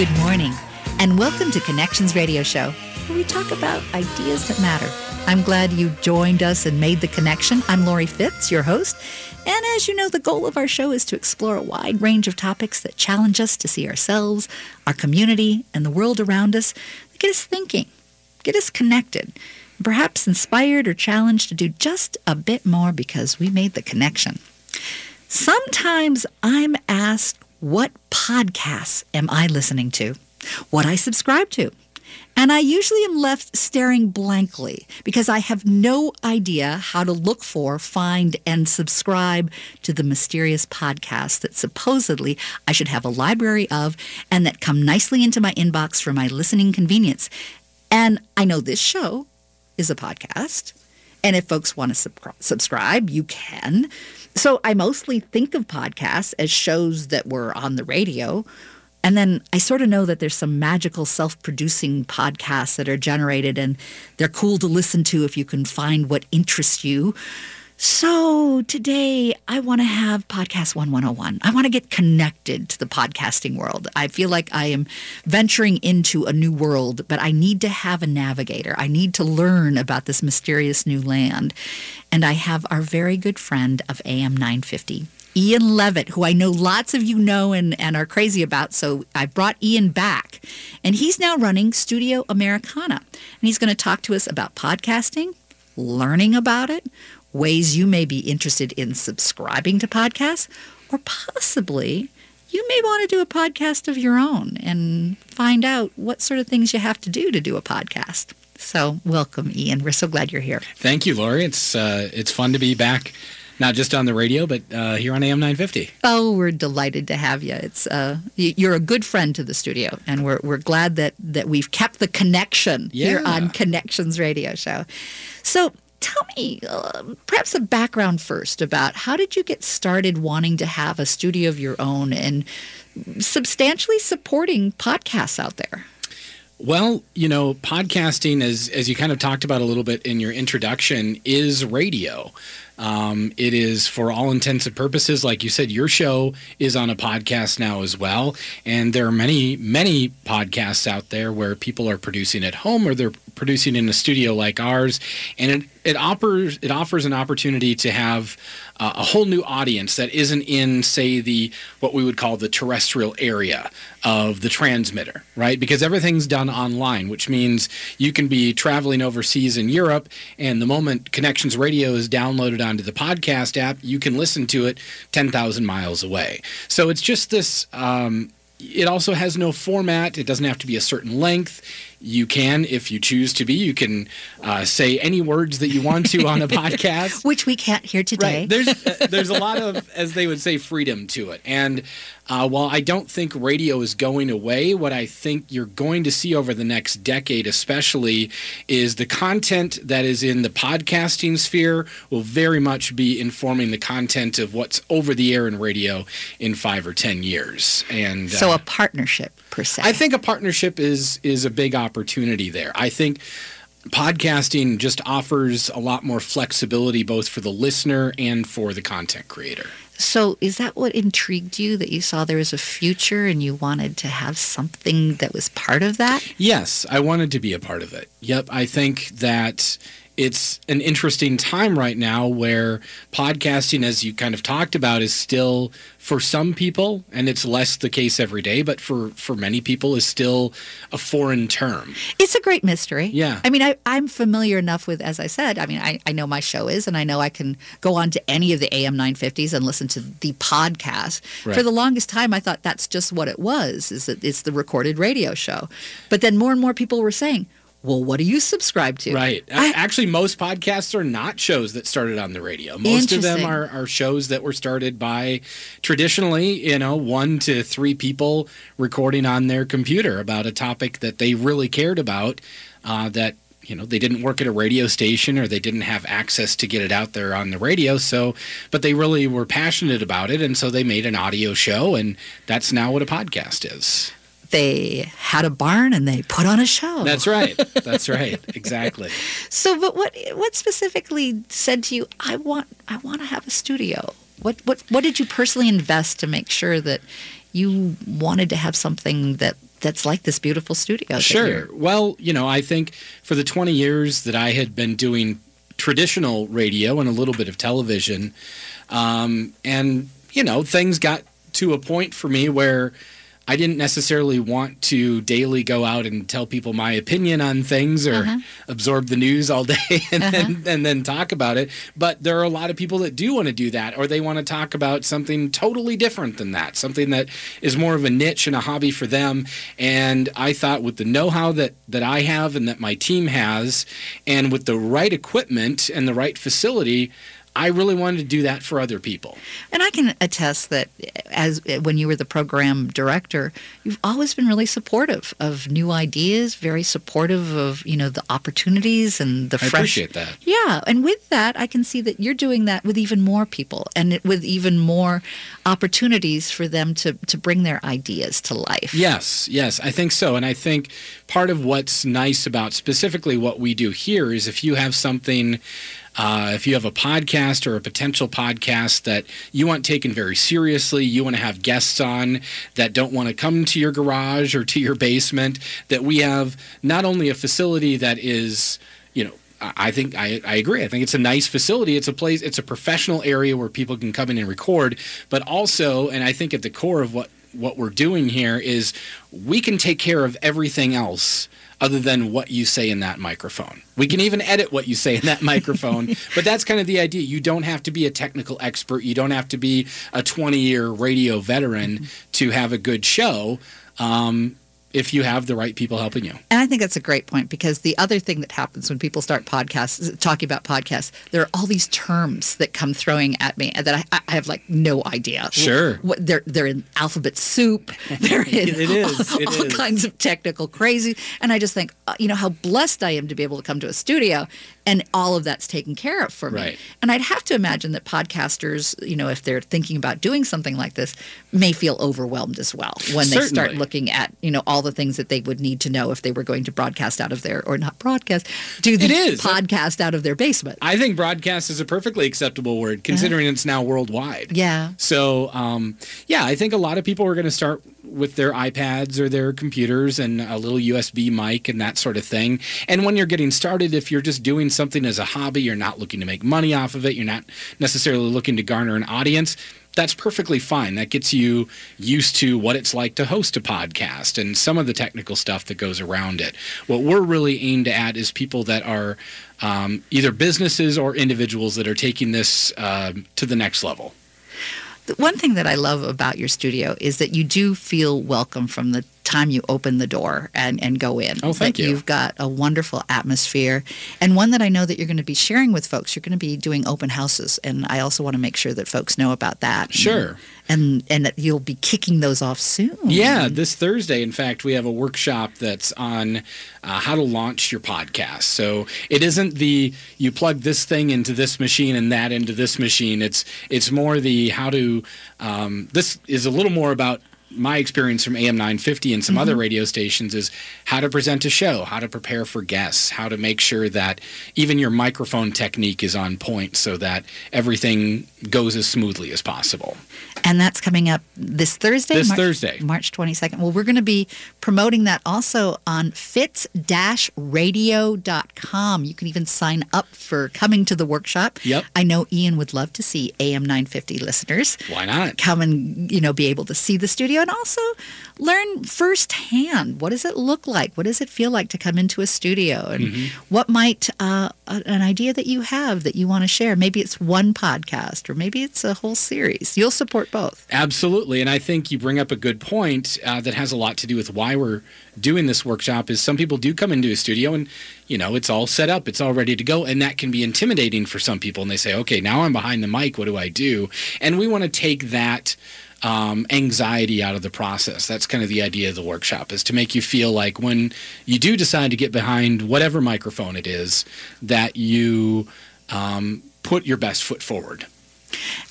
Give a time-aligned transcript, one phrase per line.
[0.00, 0.54] good morning,
[0.98, 2.70] and welcome to Connections Radio Show,
[3.06, 4.88] where we talk about ideas that matter.
[5.26, 7.62] I'm glad you joined us and made the connection.
[7.68, 8.96] I'm Lori Fitz, your host.
[9.46, 12.26] And as you know, the goal of our show is to explore a wide range
[12.28, 14.48] of topics that challenge us to see ourselves,
[14.86, 16.72] our community, and the world around us,
[17.18, 17.84] get us thinking,
[18.42, 19.30] get us connected,
[19.76, 23.82] and perhaps inspired or challenged to do just a bit more because we made the
[23.82, 24.38] connection.
[25.28, 30.14] Sometimes I'm asked what podcasts am I listening to,
[30.70, 31.70] what I subscribe to.
[32.36, 37.44] And I usually am left staring blankly because I have no idea how to look
[37.44, 39.50] for, find, and subscribe
[39.82, 43.96] to the mysterious podcasts that supposedly I should have a library of
[44.30, 47.28] and that come nicely into my inbox for my listening convenience.
[47.90, 49.26] And I know this show
[49.76, 50.72] is a podcast.
[51.22, 53.90] And if folks want to sub- subscribe, you can.
[54.34, 58.44] So I mostly think of podcasts as shows that were on the radio.
[59.02, 62.96] And then I sort of know that there's some magical self producing podcasts that are
[62.96, 63.76] generated and
[64.16, 67.14] they're cool to listen to if you can find what interests you.
[67.82, 71.38] So today I want to have Podcast 1101.
[71.40, 73.88] I want to get connected to the podcasting world.
[73.96, 74.86] I feel like I am
[75.24, 78.74] venturing into a new world, but I need to have a navigator.
[78.76, 81.54] I need to learn about this mysterious new land.
[82.12, 86.50] And I have our very good friend of AM 950, Ian Levitt, who I know
[86.50, 88.74] lots of you know and, and are crazy about.
[88.74, 90.42] So I brought Ian back.
[90.84, 92.96] And he's now running Studio Americana.
[92.96, 95.34] And he's going to talk to us about podcasting,
[95.78, 96.84] learning about it,
[97.32, 100.48] ways you may be interested in subscribing to podcasts,
[100.90, 102.08] or possibly
[102.50, 106.40] you may want to do a podcast of your own and find out what sort
[106.40, 108.32] of things you have to do to do a podcast.
[108.58, 109.84] So, welcome, Ian.
[109.84, 110.60] We're so glad you're here.
[110.76, 111.44] Thank you, Lori.
[111.44, 113.14] It's uh, it's fun to be back,
[113.58, 115.90] not just on the radio, but uh, here on AM 950.
[116.04, 117.54] Oh, we're delighted to have you.
[117.54, 121.48] It's uh, you're a good friend to the studio, and we're we're glad that that
[121.48, 123.06] we've kept the connection Yeah.
[123.06, 124.84] here on Connections Radio Show.
[125.42, 130.56] So, tell me uh, perhaps a background first about how did you get started wanting
[130.56, 132.44] to have a studio of your own and
[133.18, 135.84] substantially supporting podcasts out there
[136.58, 140.20] Well, you know, podcasting, as as you kind of talked about a little bit in
[140.20, 142.32] your introduction, is radio.
[142.80, 146.88] Um, it is, for all intents and purposes, like you said, your show is on
[146.88, 151.90] a podcast now as well, and there are many, many podcasts out there where people
[151.90, 154.98] are producing at home or they're producing in a studio like ours,
[155.38, 158.36] and it it offers it offers an opportunity to have
[158.78, 162.48] uh, a whole new audience that isn't in, say, the what we would call the
[162.48, 163.70] terrestrial area
[164.04, 165.58] of the transmitter, right?
[165.58, 170.08] Because everything's done online, which means you can be traveling overseas in Europe,
[170.38, 174.66] and the moment Connections Radio is downloaded onto the podcast app, you can listen to
[174.66, 174.78] it
[175.12, 176.40] 10,000 miles away.
[176.68, 177.66] So it's just this.
[177.72, 180.18] Um, it also has no format.
[180.18, 181.62] It doesn't have to be a certain length.
[182.00, 184.08] You can, if you choose to be, you can
[184.42, 187.24] uh, say any words that you want to on a podcast.
[187.24, 188.48] which we can't hear today Right.
[188.48, 191.40] There's uh, there's a lot of, as they would say, freedom to it.
[191.44, 191.82] And
[192.28, 196.12] uh, while I don't think radio is going away, what I think you're going to
[196.12, 198.30] see over the next decade, especially,
[198.68, 203.78] is the content that is in the podcasting sphere will very much be informing the
[203.78, 206.04] content of what's over the air in radio
[206.38, 207.84] in five or ten years.
[207.90, 211.74] And so uh, a partnership per se I think a partnership is is a big
[211.74, 212.72] opportunity there.
[212.74, 213.20] I think
[213.88, 219.28] podcasting just offers a lot more flexibility both for the listener and for the content
[219.28, 219.66] creator.
[220.00, 223.56] So is that what intrigued you that you saw there was a future and you
[223.56, 226.26] wanted to have something that was part of that?
[226.38, 228.08] Yes, I wanted to be a part of it.
[228.20, 229.76] Yep, I think that
[230.16, 232.80] it's an interesting time right now where
[233.12, 237.76] podcasting, as you kind of talked about, is still for some people, and it's less
[237.76, 240.52] the case every day, but for, for many people is still
[240.92, 241.94] a foreign term.
[242.18, 243.06] It's a great mystery.
[243.06, 243.40] Yeah.
[243.44, 246.26] I mean, I, I'm familiar enough with, as I said, I mean, I, I know
[246.26, 248.96] my show is, and I know I can go on to any of the AM
[248.96, 251.20] 950s and listen to the podcast.
[251.46, 251.54] Right.
[251.54, 254.52] For the longest time, I thought that's just what it was, is that it's the
[254.52, 255.68] recorded radio show.
[256.08, 257.46] But then more and more people were saying,
[257.82, 259.14] well, what do you subscribe to?
[259.14, 259.42] Right.
[259.50, 262.76] I- Actually, most podcasts are not shows that started on the radio.
[262.76, 265.40] Most of them are, are shows that were started by
[265.82, 271.18] traditionally, you know, one to three people recording on their computer about a topic that
[271.18, 272.40] they really cared about.
[272.84, 276.04] Uh, that you know they didn't work at a radio station or they didn't have
[276.08, 277.96] access to get it out there on the radio.
[277.98, 278.34] So,
[278.70, 282.16] but they really were passionate about it, and so they made an audio show, and
[282.46, 284.12] that's now what a podcast is.
[284.50, 287.04] They had a barn and they put on a show.
[287.04, 287.56] That's right.
[287.84, 288.40] That's right.
[288.54, 289.10] Exactly.
[289.48, 292.06] So, but what what specifically said to you?
[292.20, 294.12] I want I want to have a studio.
[294.40, 297.00] What what what did you personally invest to make sure that
[297.52, 301.18] you wanted to have something that that's like this beautiful studio.
[301.18, 301.68] Sure.
[301.72, 302.92] Well, you know, I think
[303.22, 305.40] for the 20 years that I had been doing
[305.76, 308.34] traditional radio and a little bit of television,
[308.90, 311.22] um, and you know, things got
[311.54, 312.92] to a point for me where
[313.48, 318.06] I didn't necessarily want to daily go out and tell people my opinion on things
[318.06, 318.38] or uh-huh.
[318.68, 319.74] absorb the news all day
[320.12, 320.30] and, uh-huh.
[320.30, 321.70] then, and then talk about it.
[321.96, 324.20] But there are a lot of people that do want to do that, or they
[324.20, 327.28] want to talk about something totally different than that, something that
[327.60, 329.46] is more of a niche and a hobby for them.
[329.78, 333.26] And I thought with the know how that, that I have and that my team
[333.26, 333.84] has,
[334.26, 337.10] and with the right equipment and the right facility,
[337.56, 339.36] I really wanted to do that for other people.
[339.72, 340.88] And I can attest that
[341.26, 343.52] as when you were the program director,
[343.82, 349.20] you've always been really supportive of new ideas, very supportive of, you know, the opportunities
[349.20, 349.74] and the fresh.
[349.74, 350.36] I appreciate that.
[350.42, 353.86] Yeah, and with that, I can see that you're doing that with even more people
[353.96, 355.22] and with even more
[355.66, 358.94] opportunities for them to to bring their ideas to life.
[358.94, 360.36] Yes, yes, I think so.
[360.36, 360.90] And I think
[361.26, 365.58] part of what's nice about specifically what we do here is if you have something
[366.16, 370.36] uh, if you have a podcast or a potential podcast that you want taken very
[370.36, 372.40] seriously, you want to have guests on
[372.74, 375.58] that don't want to come to your garage or to your basement,
[375.88, 378.78] that we have not only a facility that is,
[379.14, 380.82] you know, I think I, I agree.
[380.84, 381.96] I think it's a nice facility.
[381.96, 384.98] It's a place, it's a professional area where people can come in and record,
[385.28, 388.92] but also, and I think at the core of what what we're doing here is
[389.32, 391.48] we can take care of everything else
[391.80, 393.82] other than what you say in that microphone.
[393.96, 397.00] We can even edit what you say in that microphone, but that's kind of the
[397.00, 397.22] idea.
[397.22, 399.02] You don't have to be a technical expert.
[399.02, 403.58] You don't have to be a 20 year radio veteran to have a good show.
[403.98, 404.56] Um,
[404.92, 406.32] if you have the right people helping you.
[406.50, 409.22] And I think that's a great point because the other thing that happens when people
[409.22, 413.72] start podcasts, talking about podcasts, there are all these terms that come throwing at me
[413.74, 415.48] that I, I have like no idea.
[415.52, 415.96] Sure.
[415.96, 417.92] What, they're they're in alphabet soup.
[418.20, 419.32] They're in it is.
[419.32, 419.76] all, it all is.
[419.76, 421.16] kinds of technical crazy.
[421.40, 423.62] And I just think, uh, you know, how blessed I am to be able to
[423.62, 424.46] come to a studio
[424.86, 426.60] and all of that's taken care of for me.
[426.60, 426.78] Right.
[427.02, 430.76] And I'd have to imagine that podcasters, you know, if they're thinking about doing something
[430.76, 431.14] like this,
[431.52, 435.16] may feel overwhelmed as well when they start looking at, you know, all the things
[435.16, 437.66] that they would need to know if they were going to broadcast out of their
[437.66, 438.46] or not broadcast,
[438.82, 439.40] do the It is.
[439.40, 440.78] podcast out of their basement.
[440.82, 444.56] I think broadcast is a perfectly acceptable word considering it's now worldwide.
[444.56, 444.92] Yeah.
[444.96, 445.96] So, um,
[446.26, 449.28] yeah, I think a lot of people are going to start with their iPads or
[449.28, 452.58] their computers and a little USB mic and that sort of thing.
[452.88, 455.98] And when you're getting started, if you're just doing something as a hobby, you're not
[456.00, 457.44] looking to make money off of it, you're not
[457.78, 459.56] necessarily looking to garner an audience.
[459.96, 460.94] That's perfectly fine.
[460.94, 464.86] That gets you used to what it's like to host a podcast and some of
[464.86, 466.54] the technical stuff that goes around it.
[466.86, 469.16] What we're really aimed at is people that are
[469.62, 474.14] um, either businesses or individuals that are taking this uh, to the next level.
[475.16, 478.92] One thing that I love about your studio is that you do feel welcome from
[478.92, 481.38] the time you open the door and, and go in.
[481.42, 481.90] Oh, thank that you.
[481.90, 483.84] You've got a wonderful atmosphere
[484.20, 486.14] and one that I know that you're going to be sharing with folks.
[486.14, 488.88] You're going to be doing open houses, and I also want to make sure that
[488.88, 489.92] folks know about that.
[489.92, 490.36] Sure.
[490.68, 492.96] And and that you'll be kicking those off soon.
[493.02, 496.42] Yeah, this Thursday, in fact, we have a workshop that's on
[496.84, 498.44] uh, how to launch your podcast.
[498.44, 502.78] So it isn't the you plug this thing into this machine and that into this
[502.78, 503.20] machine.
[503.20, 505.02] It's it's more the how to.
[505.40, 509.52] Um, this is a little more about my experience from AM 950 and some other
[509.52, 509.60] mm-hmm.
[509.60, 510.50] radio stations is
[510.84, 514.20] how to present a show, how to prepare for guests, how to make sure that
[514.54, 519.96] even your microphone technique is on point so that everything goes as smoothly as possible.
[520.44, 522.14] And that's coming up this Thursday?
[522.14, 522.78] This March, Thursday.
[522.80, 523.58] March 22nd.
[523.58, 524.26] Well, we're going to be
[524.60, 529.04] promoting that also on fitz-radio.com.
[529.04, 531.58] You can even sign up for coming to the workshop.
[531.64, 531.84] Yep.
[531.94, 535.36] I know Ian would love to see AM 950 listeners Why not?
[535.38, 537.80] come and, you know, be able to see the studio and also
[538.38, 540.94] learn firsthand what does it look like?
[540.94, 542.86] What does it feel like to come into a studio?
[542.88, 543.44] And Mm-hmm.
[543.54, 546.76] what might uh, an idea that you have that you want to share?
[546.76, 549.76] Maybe it's one podcast or maybe it's a whole series.
[549.76, 550.66] You'll support both.
[550.70, 553.96] Absolutely, and I think you bring up a good point uh, that has a lot
[553.98, 554.82] to do with why we're
[555.18, 556.08] doing this workshop.
[556.10, 557.68] Is some people do come into a studio and
[558.06, 560.42] you know it's all set up, it's all ready to go, and that can be
[560.42, 561.62] intimidating for some people.
[561.62, 563.18] And they say, "Okay, now I'm behind the mic.
[563.18, 563.88] What do I do?"
[564.20, 565.56] And we want to take that
[566.02, 568.06] um, anxiety out of the process.
[568.06, 570.92] That's kind of the idea of the workshop is to make you feel like when
[571.26, 574.04] you do decide to get behind whatever microphone it is,
[574.42, 575.46] that you
[575.90, 577.86] um, put your best foot forward.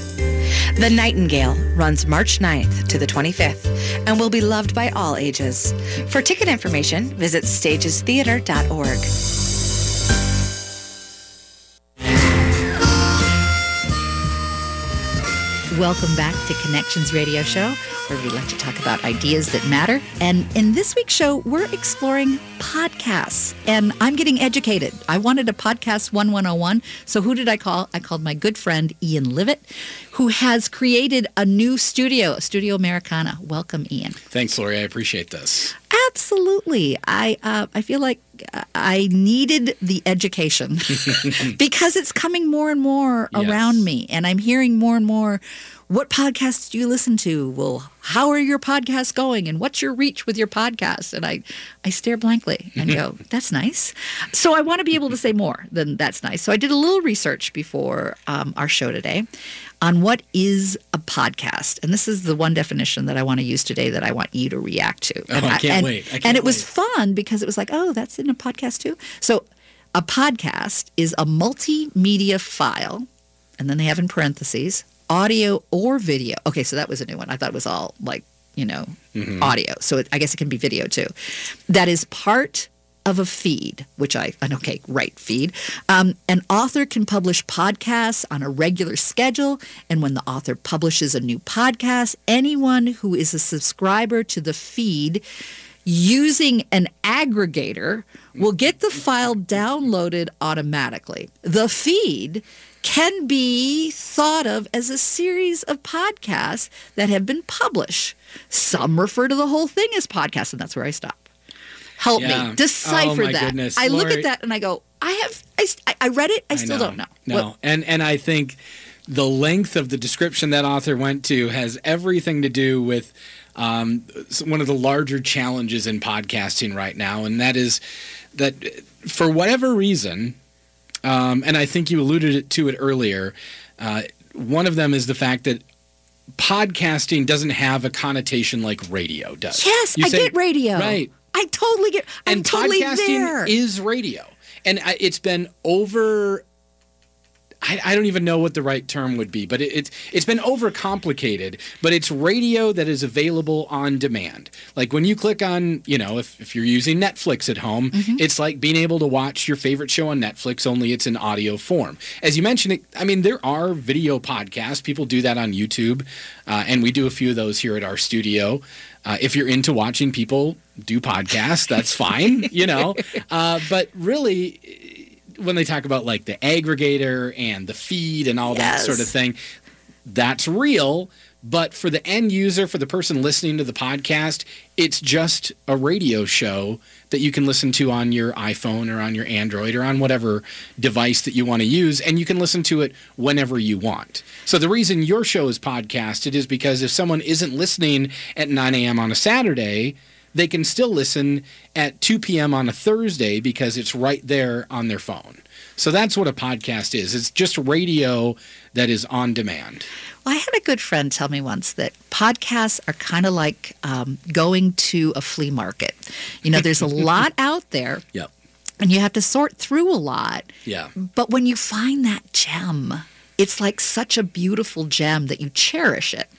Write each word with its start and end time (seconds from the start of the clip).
The 0.77 0.89
Nightingale 0.89 1.55
runs 1.75 2.05
March 2.05 2.39
9th 2.39 2.87
to 2.87 2.97
the 2.97 3.07
25th 3.07 4.07
and 4.07 4.19
will 4.19 4.29
be 4.29 4.41
loved 4.41 4.73
by 4.73 4.89
all 4.89 5.15
ages. 5.15 5.73
For 6.09 6.21
ticket 6.21 6.47
information, 6.47 7.05
visit 7.15 7.43
stagestheater.org. 7.43 8.99
Welcome 15.79 16.15
back 16.15 16.35
to 16.47 16.53
Connections 16.63 17.13
Radio 17.13 17.41
Show. 17.41 17.73
Where 18.07 18.21
we 18.21 18.29
like 18.29 18.47
to 18.49 18.57
talk 18.57 18.77
about 18.79 19.03
ideas 19.05 19.51
that 19.53 19.65
matter. 19.67 20.01
And 20.19 20.45
in 20.57 20.73
this 20.73 20.93
week's 20.93 21.13
show, 21.13 21.37
we're 21.37 21.71
exploring 21.73 22.37
podcasts. 22.59 23.55
And 23.65 23.93
I'm 24.01 24.15
getting 24.17 24.41
educated. 24.41 24.93
I 25.07 25.17
wanted 25.17 25.47
a 25.47 25.53
podcast 25.53 26.11
1101. 26.11 26.81
So 27.05 27.21
who 27.21 27.33
did 27.33 27.47
I 27.47 27.55
call? 27.55 27.89
I 27.93 27.99
called 27.99 28.21
my 28.21 28.33
good 28.33 28.57
friend 28.57 28.91
Ian 29.01 29.33
Levitt, 29.33 29.61
who 30.13 30.27
has 30.27 30.67
created 30.67 31.27
a 31.37 31.45
new 31.45 31.77
studio, 31.77 32.39
Studio 32.39 32.75
Americana. 32.75 33.37
Welcome, 33.41 33.85
Ian. 33.89 34.11
Thanks, 34.11 34.59
Lori. 34.59 34.77
I 34.77 34.81
appreciate 34.81 35.29
this. 35.29 35.73
Absolutely. 36.09 36.97
I 37.07 37.37
uh, 37.41 37.67
I 37.73 37.81
feel 37.81 37.99
like 38.01 38.19
I 38.75 39.07
needed 39.11 39.77
the 39.81 40.01
education 40.05 40.77
because 41.57 41.95
it's 41.95 42.11
coming 42.11 42.49
more 42.51 42.69
and 42.69 42.81
more 42.81 43.29
Yes. 43.33 43.49
around 43.49 43.83
me, 43.83 44.07
and 44.09 44.27
I'm 44.27 44.39
hearing 44.39 44.77
more 44.77 44.97
and 44.97 45.05
more. 45.05 45.39
What 45.93 46.09
podcasts 46.09 46.71
do 46.71 46.79
you 46.79 46.87
listen 46.87 47.17
to? 47.17 47.51
Well, 47.51 47.91
how 48.01 48.29
are 48.31 48.39
your 48.39 48.57
podcasts 48.57 49.13
going, 49.13 49.47
and 49.47 49.59
what's 49.59 49.79
your 49.79 49.93
reach 49.93 50.25
with 50.25 50.35
your 50.39 50.47
podcast? 50.47 51.13
And 51.13 51.23
I, 51.23 51.43
I 51.85 51.91
stare 51.91 52.17
blankly 52.17 52.71
and 52.75 52.91
go, 52.91 53.15
"That's 53.29 53.51
nice." 53.51 53.93
So 54.31 54.55
I 54.55 54.61
want 54.61 54.79
to 54.79 54.85
be 54.85 54.95
able 54.95 55.11
to 55.11 55.17
say 55.17 55.33
more 55.33 55.67
than 55.71 55.95
"That's 55.97 56.23
nice." 56.23 56.41
So 56.41 56.51
I 56.51 56.57
did 56.57 56.71
a 56.71 56.75
little 56.75 57.01
research 57.01 57.53
before 57.53 58.17
um, 58.25 58.55
our 58.57 58.67
show 58.67 58.91
today 58.91 59.27
on 59.83 60.01
what 60.01 60.23
is 60.33 60.79
a 60.93 60.97
podcast, 60.97 61.77
and 61.83 61.93
this 61.93 62.07
is 62.07 62.23
the 62.23 62.35
one 62.35 62.55
definition 62.55 63.05
that 63.05 63.15
I 63.15 63.21
want 63.21 63.39
to 63.41 63.45
use 63.45 63.63
today 63.63 63.91
that 63.91 64.01
I 64.01 64.11
want 64.11 64.33
you 64.33 64.49
to 64.49 64.59
react 64.59 65.03
to. 65.03 65.21
Oh, 65.29 65.35
and 65.35 65.45
I 65.45 65.59
can't 65.59 65.65
and- 65.65 65.85
wait. 65.85 66.07
I 66.07 66.15
and 66.15 66.23
can't 66.23 66.37
it 66.37 66.43
was 66.43 66.63
fun 66.63 67.13
because 67.13 67.43
it 67.43 67.45
was 67.45 67.55
like, 67.55 67.69
oh, 67.71 67.93
that's 67.93 68.17
in 68.17 68.31
a 68.31 68.33
podcast 68.33 68.79
too. 68.79 68.97
So 69.19 69.43
a 69.93 70.01
podcast 70.01 70.89
is 70.97 71.13
a 71.19 71.25
multimedia 71.27 72.41
file, 72.41 73.05
and 73.59 73.69
then 73.69 73.77
they 73.77 73.85
have 73.85 73.99
in 73.99 74.07
parentheses 74.07 74.85
audio 75.13 75.61
or 75.71 75.99
video. 75.99 76.35
Okay, 76.47 76.63
so 76.63 76.75
that 76.75 76.89
was 76.89 76.99
a 77.01 77.05
new 77.05 77.17
one. 77.17 77.29
I 77.29 77.37
thought 77.37 77.49
it 77.49 77.53
was 77.61 77.67
all 77.67 77.93
like, 78.01 78.23
you 78.55 78.65
know, 78.65 78.85
Mm-hmm. 79.13 79.43
audio. 79.43 79.73
So 79.79 79.97
it, 79.99 80.07
I 80.11 80.17
guess 80.17 80.33
it 80.33 80.37
can 80.37 80.49
be 80.49 80.57
video 80.57 80.87
too. 80.87 81.05
That 81.69 81.87
is 81.87 82.05
part 82.05 82.67
of 83.05 83.19
a 83.19 83.25
feed, 83.27 83.85
which 83.97 84.15
I, 84.15 84.33
okay, 84.57 84.79
right, 84.87 85.13
feed. 85.19 85.53
Um, 85.87 86.15
an 86.27 86.41
author 86.49 86.83
can 86.87 87.05
publish 87.05 87.45
podcasts 87.45 88.25
on 88.31 88.41
a 88.41 88.49
regular 88.49 88.95
schedule. 88.95 89.59
And 89.87 90.01
when 90.01 90.15
the 90.15 90.23
author 90.25 90.55
publishes 90.55 91.13
a 91.13 91.19
new 91.19 91.37
podcast, 91.39 92.15
anyone 92.27 92.87
who 92.87 93.13
is 93.13 93.35
a 93.35 93.39
subscriber 93.39 94.23
to 94.23 94.41
the 94.41 94.53
feed 94.53 95.21
using 95.83 96.63
an 96.71 96.87
aggregator 97.03 98.03
will 98.35 98.51
get 98.51 98.79
the 98.79 98.89
file 98.89 99.35
downloaded 99.35 100.29
automatically. 100.41 101.29
The 101.41 101.67
feed 101.69 102.41
can 102.81 103.27
be 103.27 103.91
thought 103.91 104.45
of 104.45 104.67
as 104.73 104.89
a 104.89 104.97
series 104.97 105.63
of 105.63 105.81
podcasts 105.83 106.69
that 106.95 107.09
have 107.09 107.25
been 107.25 107.43
published. 107.43 108.15
Some 108.49 108.99
refer 108.99 109.27
to 109.27 109.35
the 109.35 109.47
whole 109.47 109.67
thing 109.67 109.87
as 109.95 110.07
podcasts, 110.07 110.53
and 110.53 110.59
that's 110.59 110.75
where 110.75 110.85
I 110.85 110.91
stop. 110.91 111.29
Help 111.97 112.21
Yeah. 112.21 112.49
me 112.49 112.55
decipher 112.55 113.23
Oh, 113.23 113.31
that. 113.31 113.45
goodness. 113.45 113.77
I 113.77 113.87
look 113.87 114.11
at 114.11 114.23
that 114.23 114.43
and 114.43 114.53
I 114.53 114.59
go, 114.59 114.81
I 115.01 115.11
have, 115.23 115.43
I, 115.87 115.95
I 116.01 116.07
read 116.09 116.31
it, 116.31 116.43
I 116.49 116.55
still 116.55 116.77
don't 116.79 116.97
know. 116.97 117.05
No, 117.25 117.35
What- 117.49 117.57
and 117.63 117.83
and 117.85 118.01
I 118.03 118.17
think 118.17 118.57
the 119.07 119.25
length 119.25 119.75
of 119.75 119.89
the 119.89 119.97
description 119.97 120.49
that 120.51 120.65
author 120.65 120.95
went 120.97 121.23
to 121.25 121.49
has 121.49 121.77
everything 121.83 122.41
to 122.41 122.49
do 122.49 122.81
with 122.81 123.13
um, 123.55 124.03
one 124.45 124.61
of 124.61 124.67
the 124.67 124.73
larger 124.73 125.19
challenges 125.19 125.85
in 125.87 125.99
podcasting 125.99 126.75
right 126.75 126.95
now, 126.97 127.25
and 127.25 127.39
that 127.41 127.55
is 127.55 127.79
that 128.35 128.55
for 129.07 129.29
whatever 129.29 129.73
reason, 129.73 130.35
um, 131.03 131.43
and 131.45 131.55
I 131.57 131.65
think 131.65 131.91
you 131.91 132.01
alluded 132.01 132.49
to 132.51 132.67
it 132.69 132.75
earlier. 132.79 133.33
Uh, 133.77 134.03
one 134.33 134.65
of 134.65 134.75
them 134.75 134.93
is 134.93 135.05
the 135.07 135.13
fact 135.15 135.43
that 135.43 135.61
podcasting 136.37 137.25
doesn't 137.25 137.51
have 137.51 137.85
a 137.85 137.89
connotation 137.89 138.61
like 138.61 138.81
radio 138.89 139.35
does. 139.35 139.65
yes, 139.65 139.97
You 139.97 140.05
I 140.05 140.09
say- 140.09 140.17
get 140.19 140.35
radio. 140.35 140.79
Right 140.79 141.11
I 141.35 141.45
totally 141.45 141.89
get. 141.91 142.05
I'm 142.27 142.37
and 142.37 142.45
totally 142.45 142.81
podcasting 142.81 143.07
there. 143.07 143.45
is 143.45 143.81
radio 143.81 144.23
and 144.65 144.79
I, 144.85 144.95
it's 144.99 145.17
been 145.19 145.47
over 145.63 146.45
I, 147.63 147.79
I 147.85 147.95
don't 147.95 148.05
even 148.05 148.23
know 148.23 148.37
what 148.37 148.53
the 148.53 148.61
right 148.61 148.87
term 148.87 149.17
would 149.17 149.31
be 149.31 149.45
but 149.45 149.61
it, 149.61 149.71
it's 149.73 149.91
it's 150.11 150.25
been 150.25 150.39
overcomplicated 150.39 151.59
but 151.81 151.93
it's 151.93 152.11
radio 152.11 152.71
that 152.73 152.87
is 152.87 153.03
available 153.03 153.67
on 153.69 153.97
demand 153.97 154.49
like 154.75 154.93
when 154.93 155.05
you 155.05 155.15
click 155.15 155.41
on 155.41 155.81
you 155.85 155.97
know 155.97 156.17
if, 156.17 156.39
if 156.39 156.55
you're 156.55 156.65
using 156.65 156.99
netflix 156.99 157.49
at 157.49 157.57
home 157.57 157.91
Mm-hmm. 157.93 158.15
it's 158.19 158.39
like 158.39 158.59
being 158.59 158.75
able 158.75 158.97
to 158.99 159.07
watch 159.07 159.47
your 159.47 159.57
favorite 159.57 159.91
show 159.91 160.07
on 160.09 160.19
netflix 160.19 160.65
only 160.65 160.93
it's 160.93 161.05
in 161.05 161.17
audio 161.17 161.57
form 161.57 161.97
as 162.21 162.37
you 162.37 162.43
mentioned 162.43 162.73
it, 162.73 162.83
i 162.97 163.03
mean 163.03 163.21
there 163.21 163.43
are 163.45 163.73
video 163.73 164.19
podcasts 164.19 164.81
people 164.83 165.05
do 165.05 165.21
that 165.21 165.37
on 165.37 165.53
youtube 165.53 166.05
uh, 166.47 166.63
and 166.67 166.81
we 166.81 166.91
do 166.91 167.05
a 167.07 167.09
few 167.09 167.29
of 167.29 167.35
those 167.35 167.59
here 167.59 167.75
at 167.77 167.83
our 167.83 167.97
studio 167.97 168.61
uh, 169.05 169.17
if 169.19 169.35
you're 169.35 169.47
into 169.49 169.73
watching 169.73 170.11
people 170.11 170.55
do 170.85 171.01
podcasts, 171.01 171.67
that's 171.67 171.93
fine, 171.93 172.43
you 172.51 172.65
know. 172.65 172.95
Uh, 173.29 173.59
but 173.69 173.89
really, 173.95 175.02
when 175.43 175.55
they 175.55 175.63
talk 175.63 175.85
about 175.85 176.05
like 176.05 176.25
the 176.25 176.37
aggregator 176.37 177.33
and 177.37 177.67
the 177.67 177.73
feed 177.73 178.27
and 178.27 178.39
all 178.39 178.55
that 178.55 178.79
sort 178.79 178.99
of 178.99 179.07
thing, 179.07 179.35
that's 180.05 180.47
real. 180.47 181.09
But 181.45 181.73
for 181.73 181.89
the 181.89 182.05
end 182.07 182.31
user, 182.31 182.67
for 182.67 182.77
the 182.77 182.87
person 182.87 183.21
listening 183.21 183.57
to 183.57 183.65
the 183.65 183.73
podcast, 183.73 184.45
it's 184.77 185.01
just 185.01 185.51
a 185.67 185.75
radio 185.75 186.23
show 186.23 186.79
that 187.09 187.19
you 187.19 187.33
can 187.33 187.45
listen 187.45 187.73
to 187.73 187.91
on 187.91 188.13
your 188.13 188.31
iPhone 188.33 188.89
or 188.89 189.01
on 189.01 189.13
your 189.13 189.25
Android 189.25 189.75
or 189.75 189.83
on 189.83 189.99
whatever 189.99 190.41
device 190.79 191.21
that 191.23 191.35
you 191.35 191.45
want 191.45 191.61
to 191.61 191.67
use, 191.67 191.99
and 191.99 192.17
you 192.17 192.23
can 192.23 192.39
listen 192.39 192.63
to 192.63 192.81
it 192.81 192.93
whenever 193.17 193.59
you 193.59 193.77
want. 193.77 194.23
So 194.45 194.57
the 194.57 194.69
reason 194.69 195.03
your 195.03 195.25
show 195.25 195.49
is 195.49 195.59
podcasted 195.59 196.33
is 196.33 196.47
because 196.47 196.81
if 196.81 196.91
someone 196.91 197.19
isn't 197.19 197.53
listening 197.53 198.11
at 198.37 198.47
9 198.47 198.73
a.m. 198.73 198.97
on 198.97 199.11
a 199.11 199.15
Saturday, 199.15 199.95
they 200.35 200.47
can 200.47 200.63
still 200.63 200.89
listen 200.91 201.43
at 201.75 201.99
2 202.01 202.19
p.m. 202.19 202.53
on 202.53 202.67
a 202.69 202.73
Thursday 202.73 203.39
because 203.39 203.77
it's 203.77 203.93
right 203.95 204.21
there 204.25 204.65
on 204.69 204.87
their 204.87 204.99
phone. 204.99 205.41
So 205.75 205.89
that's 205.91 206.15
what 206.17 206.27
a 206.27 206.33
podcast 206.33 206.93
is. 206.97 207.15
It's 207.15 207.31
just 207.31 207.57
radio 207.57 208.35
that 208.73 208.89
is 208.89 209.05
on 209.05 209.33
demand. 209.33 209.85
Well, 210.25 210.35
I 210.35 210.37
had 210.37 210.53
a 210.55 210.61
good 210.61 210.79
friend 210.79 211.11
tell 211.11 211.29
me 211.29 211.41
once 211.41 211.73
that 211.73 211.93
podcasts 212.09 212.79
are 212.87 212.93
kind 212.93 213.25
of 213.25 213.33
like 213.33 213.75
um, 213.83 214.17
going 214.31 214.73
to 214.73 215.13
a 215.15 215.21
flea 215.21 215.51
market. 215.51 215.95
You 216.43 216.51
know, 216.51 216.61
there's 216.61 216.81
a 216.81 216.87
lot 217.11 217.33
out 217.37 217.69
there, 217.71 218.01
Yep. 218.13 218.31
and 218.79 218.91
you 218.91 218.99
have 218.99 219.13
to 219.13 219.21
sort 219.21 219.57
through 219.57 219.91
a 219.91 219.97
lot. 219.97 220.43
Yeah. 220.63 220.89
But 220.95 221.29
when 221.31 221.45
you 221.45 221.55
find 221.55 222.05
that 222.05 222.31
gem, 222.33 222.93
it's 223.43 223.59
like 223.59 223.81
such 223.81 224.17
a 224.17 224.23
beautiful 224.23 224.85
gem 224.85 225.27
that 225.27 225.41
you 225.41 225.49
cherish 225.49 226.13
it. 226.13 226.29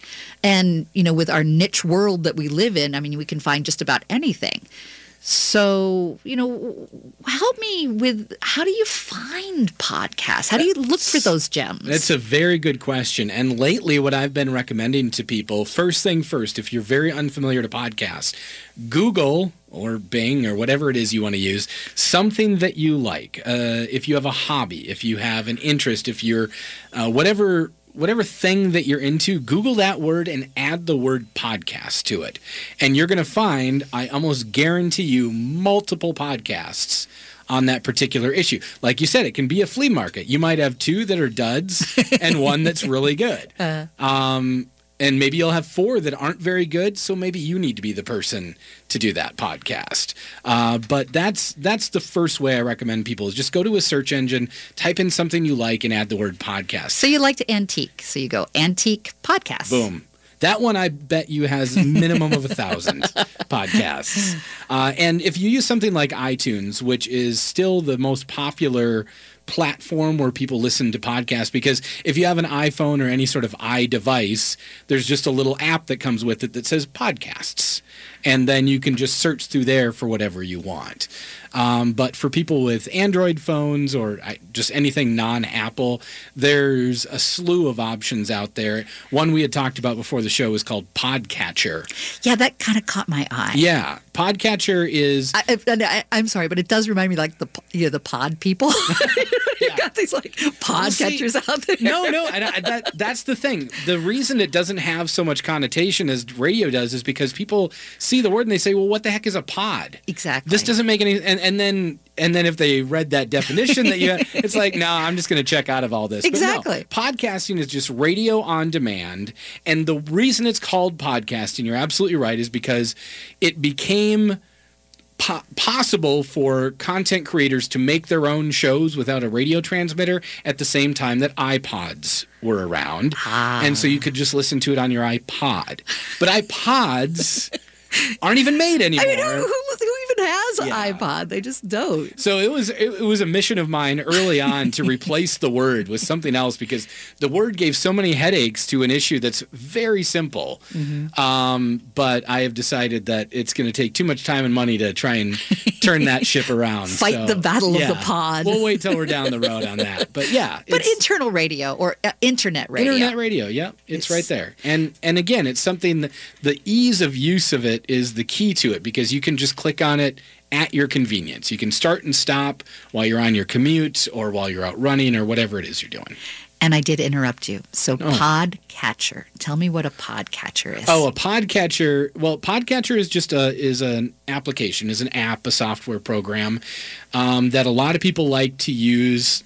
And, 0.43 0.87
you 0.95 1.03
know, 1.03 1.13
with 1.13 1.29
our 1.29 1.45
niche 1.45 1.85
world 1.85 2.25
that 2.25 2.35
we 2.35 2.49
live 2.49 2.79
in, 2.79 2.95
I 2.95 3.01
mean, 3.01 3.19
we 3.19 3.27
can 3.27 3.41
find 3.41 3.63
just 3.67 3.83
about 3.83 4.07
anything. 4.09 4.63
So, 5.21 6.19
you 6.25 6.35
know, 6.35 6.89
help 7.27 7.59
me 7.59 7.89
with 7.89 8.33
how 8.41 8.65
do 8.65 8.71
you 8.71 8.87
find 8.87 9.77
podcasts? 9.77 10.49
How 10.49 10.57
do 10.57 10.65
you 10.65 10.73
look 10.75 11.01
for 11.01 11.19
those 11.19 11.51
gems? 11.51 11.85
That's 11.85 12.09
a 12.09 12.17
very 12.17 12.59
good 12.59 12.81
question. 12.81 13.31
And 13.31 13.61
lately, 13.61 13.99
what 13.99 14.15
I've 14.15 14.33
been 14.33 14.51
recommending 14.51 15.11
to 15.13 15.25
people 15.25 15.67
first 15.67 16.03
thing 16.03 16.23
first, 16.23 16.59
if 16.59 16.73
you're 16.73 16.83
very 16.83 17.13
unfamiliar 17.13 17.61
to 17.61 17.69
podcasts, 17.69 18.35
Google 18.89 19.53
or 19.75 19.99
Bing 19.99 20.47
or 20.47 20.55
whatever 20.55 20.91
it 20.91 20.97
is 20.97 21.13
you 21.13 21.23
want 21.23 21.35
to 21.35 21.41
use, 21.41 21.69
something 21.95 22.59
that 22.59 22.77
you 22.77 22.97
like. 22.97 23.41
Uh, 23.45 23.87
if 23.91 24.09
you 24.09 24.15
have 24.15 24.25
a 24.25 24.31
hobby, 24.31 24.89
if 24.89 25.05
you 25.05 25.19
have 25.19 25.49
an 25.49 25.59
interest, 25.59 26.09
if 26.09 26.23
you're 26.25 26.49
uh, 26.93 27.11
whatever. 27.11 27.73
Whatever 27.97 28.25
thing 28.25 28.73
that 28.73 28.89
you're 28.89 28.99
into, 28.99 29.39
Google 29.39 29.77
that 29.77 30.01
word 30.01 30.27
and 30.27 30.51
add 30.57 30.87
the 30.87 30.97
word 30.97 31.33
podcast 31.35 32.03
to 32.07 32.23
it. 32.23 32.41
And 32.81 32.97
you're 32.97 33.07
going 33.07 33.19
to 33.19 33.25
find, 33.25 33.85
I 33.93 34.09
almost 34.09 34.51
guarantee 34.51 35.05
you, 35.05 35.31
multiple 35.31 36.13
podcasts 36.13 37.07
on 37.49 37.67
that 37.67 37.85
particular 37.85 38.33
issue. 38.33 38.59
Like 38.83 39.01
you 39.01 39.07
said, 39.07 39.27
it 39.27 39.35
can 39.37 39.47
be 39.47 39.61
a 39.61 39.67
flea 39.69 39.91
market. 39.91 40.27
You 40.27 40.41
might 40.41 40.59
have 40.59 40.77
two 40.79 41.05
that 41.05 41.21
are 41.21 41.29
duds 41.29 41.97
and 42.21 42.41
one 42.41 42.65
that's 42.65 42.83
really 42.83 43.15
good. 43.15 43.53
Um, 44.01 44.67
and 45.05 45.19
maybe 45.19 45.37
you'll 45.37 45.51
have 45.51 45.67
four 45.67 46.01
that 46.01 46.15
aren't 46.15 46.41
very 46.41 46.65
good. 46.65 46.97
So 46.97 47.15
maybe 47.15 47.39
you 47.39 47.59
need 47.59 47.77
to 47.77 47.83
be 47.83 47.93
the 47.93 48.03
person 48.03 48.57
to 48.89 48.99
do 48.99 49.13
that 49.13 49.37
podcast. 49.37 50.15
Uh, 50.47 50.79
but 50.79 51.13
that's 51.13 51.53
that's 51.55 51.91
the 51.91 52.01
first 52.01 52.41
way 52.41 52.57
I 52.57 52.63
recommend 52.63 53.05
people 53.05 53.29
is 53.29 53.35
just 53.35 53.53
go 53.53 53.63
to 53.63 53.77
a 53.77 53.83
search 53.83 54.13
engine, 54.13 54.49
type 54.77 54.99
in 54.99 55.11
something 55.11 55.45
you 55.45 55.55
like, 55.55 55.85
and 55.85 55.93
add 55.93 56.09
the 56.09 56.17
word 56.17 56.39
podcast. 56.39 56.93
So 56.93 57.07
you 57.07 57.19
like 57.19 57.37
to 57.37 57.51
antique. 57.53 58.01
So 58.03 58.19
you 58.19 58.29
go 58.29 58.47
antique 58.55 59.13
podcast. 59.23 59.69
Boom. 59.69 60.07
That 60.41 60.61
one 60.61 60.77
I 60.77 60.89
bet 60.89 61.31
you 61.31 61.47
has 61.49 61.77
minimum 61.77 62.33
of 62.33 62.45
a 62.45 62.55
thousand 62.55 63.03
podcasts. 63.49 64.37
Uh, 64.69 64.93
and 64.99 65.23
if 65.23 65.39
you 65.39 65.49
use 65.49 65.65
something 65.65 65.95
like 65.95 66.11
iTunes, 66.11 66.83
which 66.83 67.09
is 67.09 67.41
still 67.41 67.81
the 67.81 67.97
most 67.99 68.27
popular 68.27 69.07
platform 69.47 70.19
where 70.19 70.31
people 70.31 70.61
listen 70.61 70.93
to 70.93 70.99
podcasts 70.99 71.53
because 71.53 71.83
if 72.05 72.17
you 72.17 72.27
have 72.27 72.39
an 72.39 72.45
iPhone 72.45 73.03
or 73.03 73.09
any 73.09 73.27
sort 73.27 73.45
of 73.45 73.53
iDevice, 73.53 74.57
there's 74.87 75.07
just 75.07 75.27
a 75.27 75.31
little 75.31 75.57
app 75.61 75.87
that 75.87 75.99
comes 75.99 76.25
with 76.25 76.43
it 76.43 76.53
that 76.55 76.67
says 76.67 76.87
podcasts. 76.87 77.83
And 78.25 78.49
then 78.49 78.67
you 78.67 78.81
can 78.81 78.97
just 78.97 79.19
search 79.19 79.47
through 79.47 79.67
there 79.67 79.93
for 79.93 80.09
whatever 80.09 80.43
you 80.43 80.59
want. 80.59 81.09
Um, 81.53 81.93
but 81.93 82.17
for 82.17 82.31
people 82.31 82.65
with 82.65 82.89
Android 82.93 83.39
phones 83.39 83.95
or 83.95 84.19
just 84.53 84.73
anything 84.73 85.15
non-Apple, 85.15 86.01
there's 86.35 87.05
a 87.07 87.19
slew 87.19 87.69
of 87.69 87.79
options 87.79 88.31
out 88.31 88.55
there. 88.55 88.87
One 89.11 89.33
we 89.33 89.43
had 89.43 89.53
talked 89.53 89.79
about 89.79 89.97
before 89.97 90.23
the 90.23 90.29
show 90.29 90.55
is 90.55 90.63
called 90.63 90.93
Podcatcher. 90.95 91.87
Yeah, 92.25 92.35
that 92.37 92.59
kind 92.59 92.79
of 92.79 92.87
caught 92.87 93.09
my 93.09 93.27
eye. 93.31 93.53
Yeah, 93.57 93.99
Podcatcher 94.15 94.89
is. 94.89 95.33
I, 95.35 96.05
am 96.13 96.29
sorry, 96.29 96.47
but 96.47 96.59
it 96.61 96.69
does 96.69 96.89
remind 96.89 97.11
me 97.11 97.17
like 97.17 97.39
the 97.39 97.49
you 97.73 97.85
know 97.87 97.91
the 97.91 98.01
pod 98.01 98.39
people. 98.39 98.69
you 99.17 99.27
yeah. 99.61 99.77
got 99.77 99.97
these 99.97 100.13
like 100.13 100.37
podcatchers 100.61 101.37
out 101.49 101.67
there. 101.67 101.77
No, 101.81 102.09
no, 102.09 102.29
and 102.29 102.45
I, 102.45 102.61
that, 102.61 102.97
that's 102.97 103.25
the 103.25 103.35
thing. 103.35 103.71
The 103.87 103.99
reason 103.99 104.41
it 104.41 104.53
doesn't 104.53 104.77
have 104.77 105.11
so 105.11 105.25
much 105.25 105.43
connotation 105.43 106.09
as 106.09 106.39
radio 106.39 106.71
does 106.71 106.95
is 106.95 107.03
because 107.03 107.33
people 107.33 107.73
see 107.99 108.21
the 108.21 108.31
word 108.31 108.43
and 108.43 108.53
they 108.53 108.59
say, 108.59 108.75
"Well, 108.75 108.87
what 108.87 109.03
the 109.03 109.11
heck 109.11 109.27
is 109.27 109.35
a 109.35 109.43
pod?" 109.43 109.99
Exactly. 110.07 110.49
This 110.49 110.63
doesn't 110.63 110.87
make 110.87 111.01
any. 111.01 111.21
And, 111.21 111.41
and 111.41 111.59
then 111.59 111.99
and 112.17 112.35
then 112.35 112.47
if 112.47 112.57
they 112.57 112.83
read 112.83 113.11
that 113.11 113.31
definition 113.31 113.87
that 113.87 113.99
you 113.99 114.11
have, 114.11 114.21
it's 114.35 114.55
like 114.55 114.75
no 114.75 114.87
i'm 114.89 115.17
just 115.17 115.29
going 115.29 115.43
to 115.43 115.49
check 115.49 115.69
out 115.69 115.85
of 115.85 115.93
all 115.93 116.09
this. 116.09 116.25
Exactly 116.25 116.79
no, 116.79 116.85
podcasting 116.85 117.59
is 117.59 117.67
just 117.67 117.91
radio 117.91 118.41
on 118.41 118.71
demand. 118.71 119.33
And 119.67 119.87
the 119.87 119.99
reason 120.01 120.47
it's 120.47 120.61
called 120.61 120.99
podcasting 120.99 121.65
you're 121.65 121.77
absolutely 121.77 122.17
right 122.17 122.39
is 122.39 122.49
because 122.49 122.95
it 123.41 123.61
became 123.61 124.39
po- 125.19 125.43
possible 125.57 126.23
for 126.23 126.73
content 126.73 127.27
creators 127.27 127.69
to 127.69 127.79
make 127.79 128.09
their 128.09 128.27
own 128.27 128.51
shows 128.51 128.97
without 128.97 129.23
a 129.23 129.29
radio 129.29 129.61
transmitter 129.61 130.23
at 130.45 130.59
the 130.59 130.65
same 130.65 130.95
time 130.95 131.19
that 131.21 131.35
ipods 131.37 132.27
were 132.43 132.67
around. 132.67 133.15
Ah. 133.25 133.63
and 133.65 133.79
so 133.79 133.87
you 133.87 134.01
could 134.01 134.15
just 134.15 134.35
listen 134.35 134.61
to 134.61 134.73
it 134.73 134.79
on 134.79 134.91
your 134.91 135.05
ipod. 135.05 135.81
But 136.21 136.29
ipods 136.29 137.57
aren't 138.23 138.39
even 138.39 138.59
made 138.59 138.83
anymore. 138.83 139.05
I 139.07 139.17
mean, 139.17 139.19
who, 139.19 139.33
who 139.33 139.95
even 140.11 140.27
has 140.27 140.44
an 140.59 140.69
yeah. 140.69 140.93
iPod? 140.93 141.29
They 141.29 141.41
just 141.41 141.69
don't. 141.69 142.19
So 142.19 142.39
it 142.39 142.51
was 142.51 142.71
it, 142.71 142.95
it, 142.95 143.01
was 143.03 143.21
a 143.21 143.27
mission 143.27 143.59
of 143.59 143.69
mine 143.69 144.01
early 144.01 144.41
on 144.41 144.71
to 144.73 144.85
replace 144.85 145.39
the 145.39 145.51
word 145.51 145.89
with 145.89 146.01
something 146.01 146.35
else 146.35 146.57
because 146.57 146.89
the 147.21 147.29
word 147.29 147.57
gave 147.57 147.77
so 147.77 147.93
many 147.93 148.13
headaches 148.13 148.67
to 148.69 148.83
an 148.83 148.91
issue 148.91 149.21
that's 149.21 149.41
very 149.53 150.03
simple. 150.03 150.61
Mm-hmm. 150.71 151.19
Um, 151.21 151.83
but 151.95 152.29
I 152.29 152.41
have 152.41 152.55
decided 152.55 153.07
that 153.07 153.29
it's 153.31 153.53
going 153.53 153.67
to 153.67 153.73
take 153.73 153.95
too 153.95 154.05
much 154.05 154.25
time 154.25 154.45
and 154.45 154.55
money 154.55 154.79
to 154.79 154.93
try 154.93 155.17
and 155.17 155.37
turn 155.81 156.05
that 156.05 156.27
ship 156.27 156.51
around. 156.51 156.89
Fight 156.91 157.15
so, 157.15 157.27
the 157.27 157.37
battle 157.37 157.73
yeah. 157.75 157.91
of 157.91 157.97
the 157.97 158.03
pod. 158.05 158.47
We'll 158.47 158.65
wait 158.65 158.81
till 158.81 158.97
we're 158.97 159.07
down 159.07 159.31
the 159.31 159.41
road 159.41 159.65
on 159.65 159.79
that. 159.79 160.13
But 160.13 160.31
yeah, 160.31 160.63
but 160.69 160.87
internal 160.87 161.31
radio 161.31 161.75
or 161.75 161.97
uh, 162.05 162.13
internet 162.21 162.71
radio. 162.71 162.93
Internet 162.93 163.17
radio, 163.17 163.47
yeah, 163.47 163.73
it's, 163.87 164.07
it's, 164.07 164.11
right 164.11 164.25
there. 164.25 164.57
And 164.65 164.95
and 165.03 165.19
again, 165.19 165.47
it's 165.47 165.61
something 165.61 166.01
that 166.03 166.13
the 166.43 166.61
ease 166.65 167.01
of 167.01 167.17
use 167.17 167.53
of 167.53 167.65
it 167.65 167.85
is 167.89 168.15
the 168.15 168.25
key 168.25 168.55
to 168.55 168.73
it 168.73 168.83
because 168.83 169.13
you 169.13 169.21
can 169.21 169.37
just 169.37 169.57
click 169.57 169.83
on 169.83 170.01
it 170.01 170.21
at 170.55 170.73
your 170.73 170.87
convenience. 170.87 171.51
You 171.51 171.59
can 171.59 171.73
start 171.73 172.05
and 172.05 172.15
stop 172.15 172.63
while 172.93 173.05
you're 173.05 173.21
on 173.21 173.35
your 173.35 173.45
commute 173.45 174.07
or 174.13 174.31
while 174.31 174.49
you're 174.49 174.65
out 174.65 174.81
running 174.81 175.17
or 175.17 175.25
whatever 175.25 175.59
it 175.59 175.67
is 175.67 175.83
you're 175.83 175.91
doing. 175.91 176.17
And 176.61 176.75
I 176.75 176.81
did 176.81 177.01
interrupt 177.01 177.49
you. 177.49 177.61
So 177.73 177.95
oh. 177.95 178.13
podcatcher. 178.13 179.25
Tell 179.39 179.57
me 179.57 179.69
what 179.69 179.85
a 179.85 179.91
podcatcher 179.91 180.79
is. 180.79 180.85
Oh, 180.89 181.09
a 181.09 181.13
podcatcher. 181.13 182.17
Well, 182.17 182.39
podcatcher 182.39 182.97
is 182.97 183.09
just 183.09 183.33
a 183.33 183.55
is 183.55 183.83
an 183.83 184.15
application, 184.29 184.89
is 184.89 185.03
an 185.03 185.09
app, 185.09 185.47
a 185.47 185.51
software 185.51 185.99
program 185.99 186.61
um, 187.13 187.51
that 187.51 187.67
a 187.67 187.71
lot 187.71 187.97
of 187.97 188.01
people 188.01 188.29
like 188.29 188.57
to 188.59 188.73
use 188.73 189.45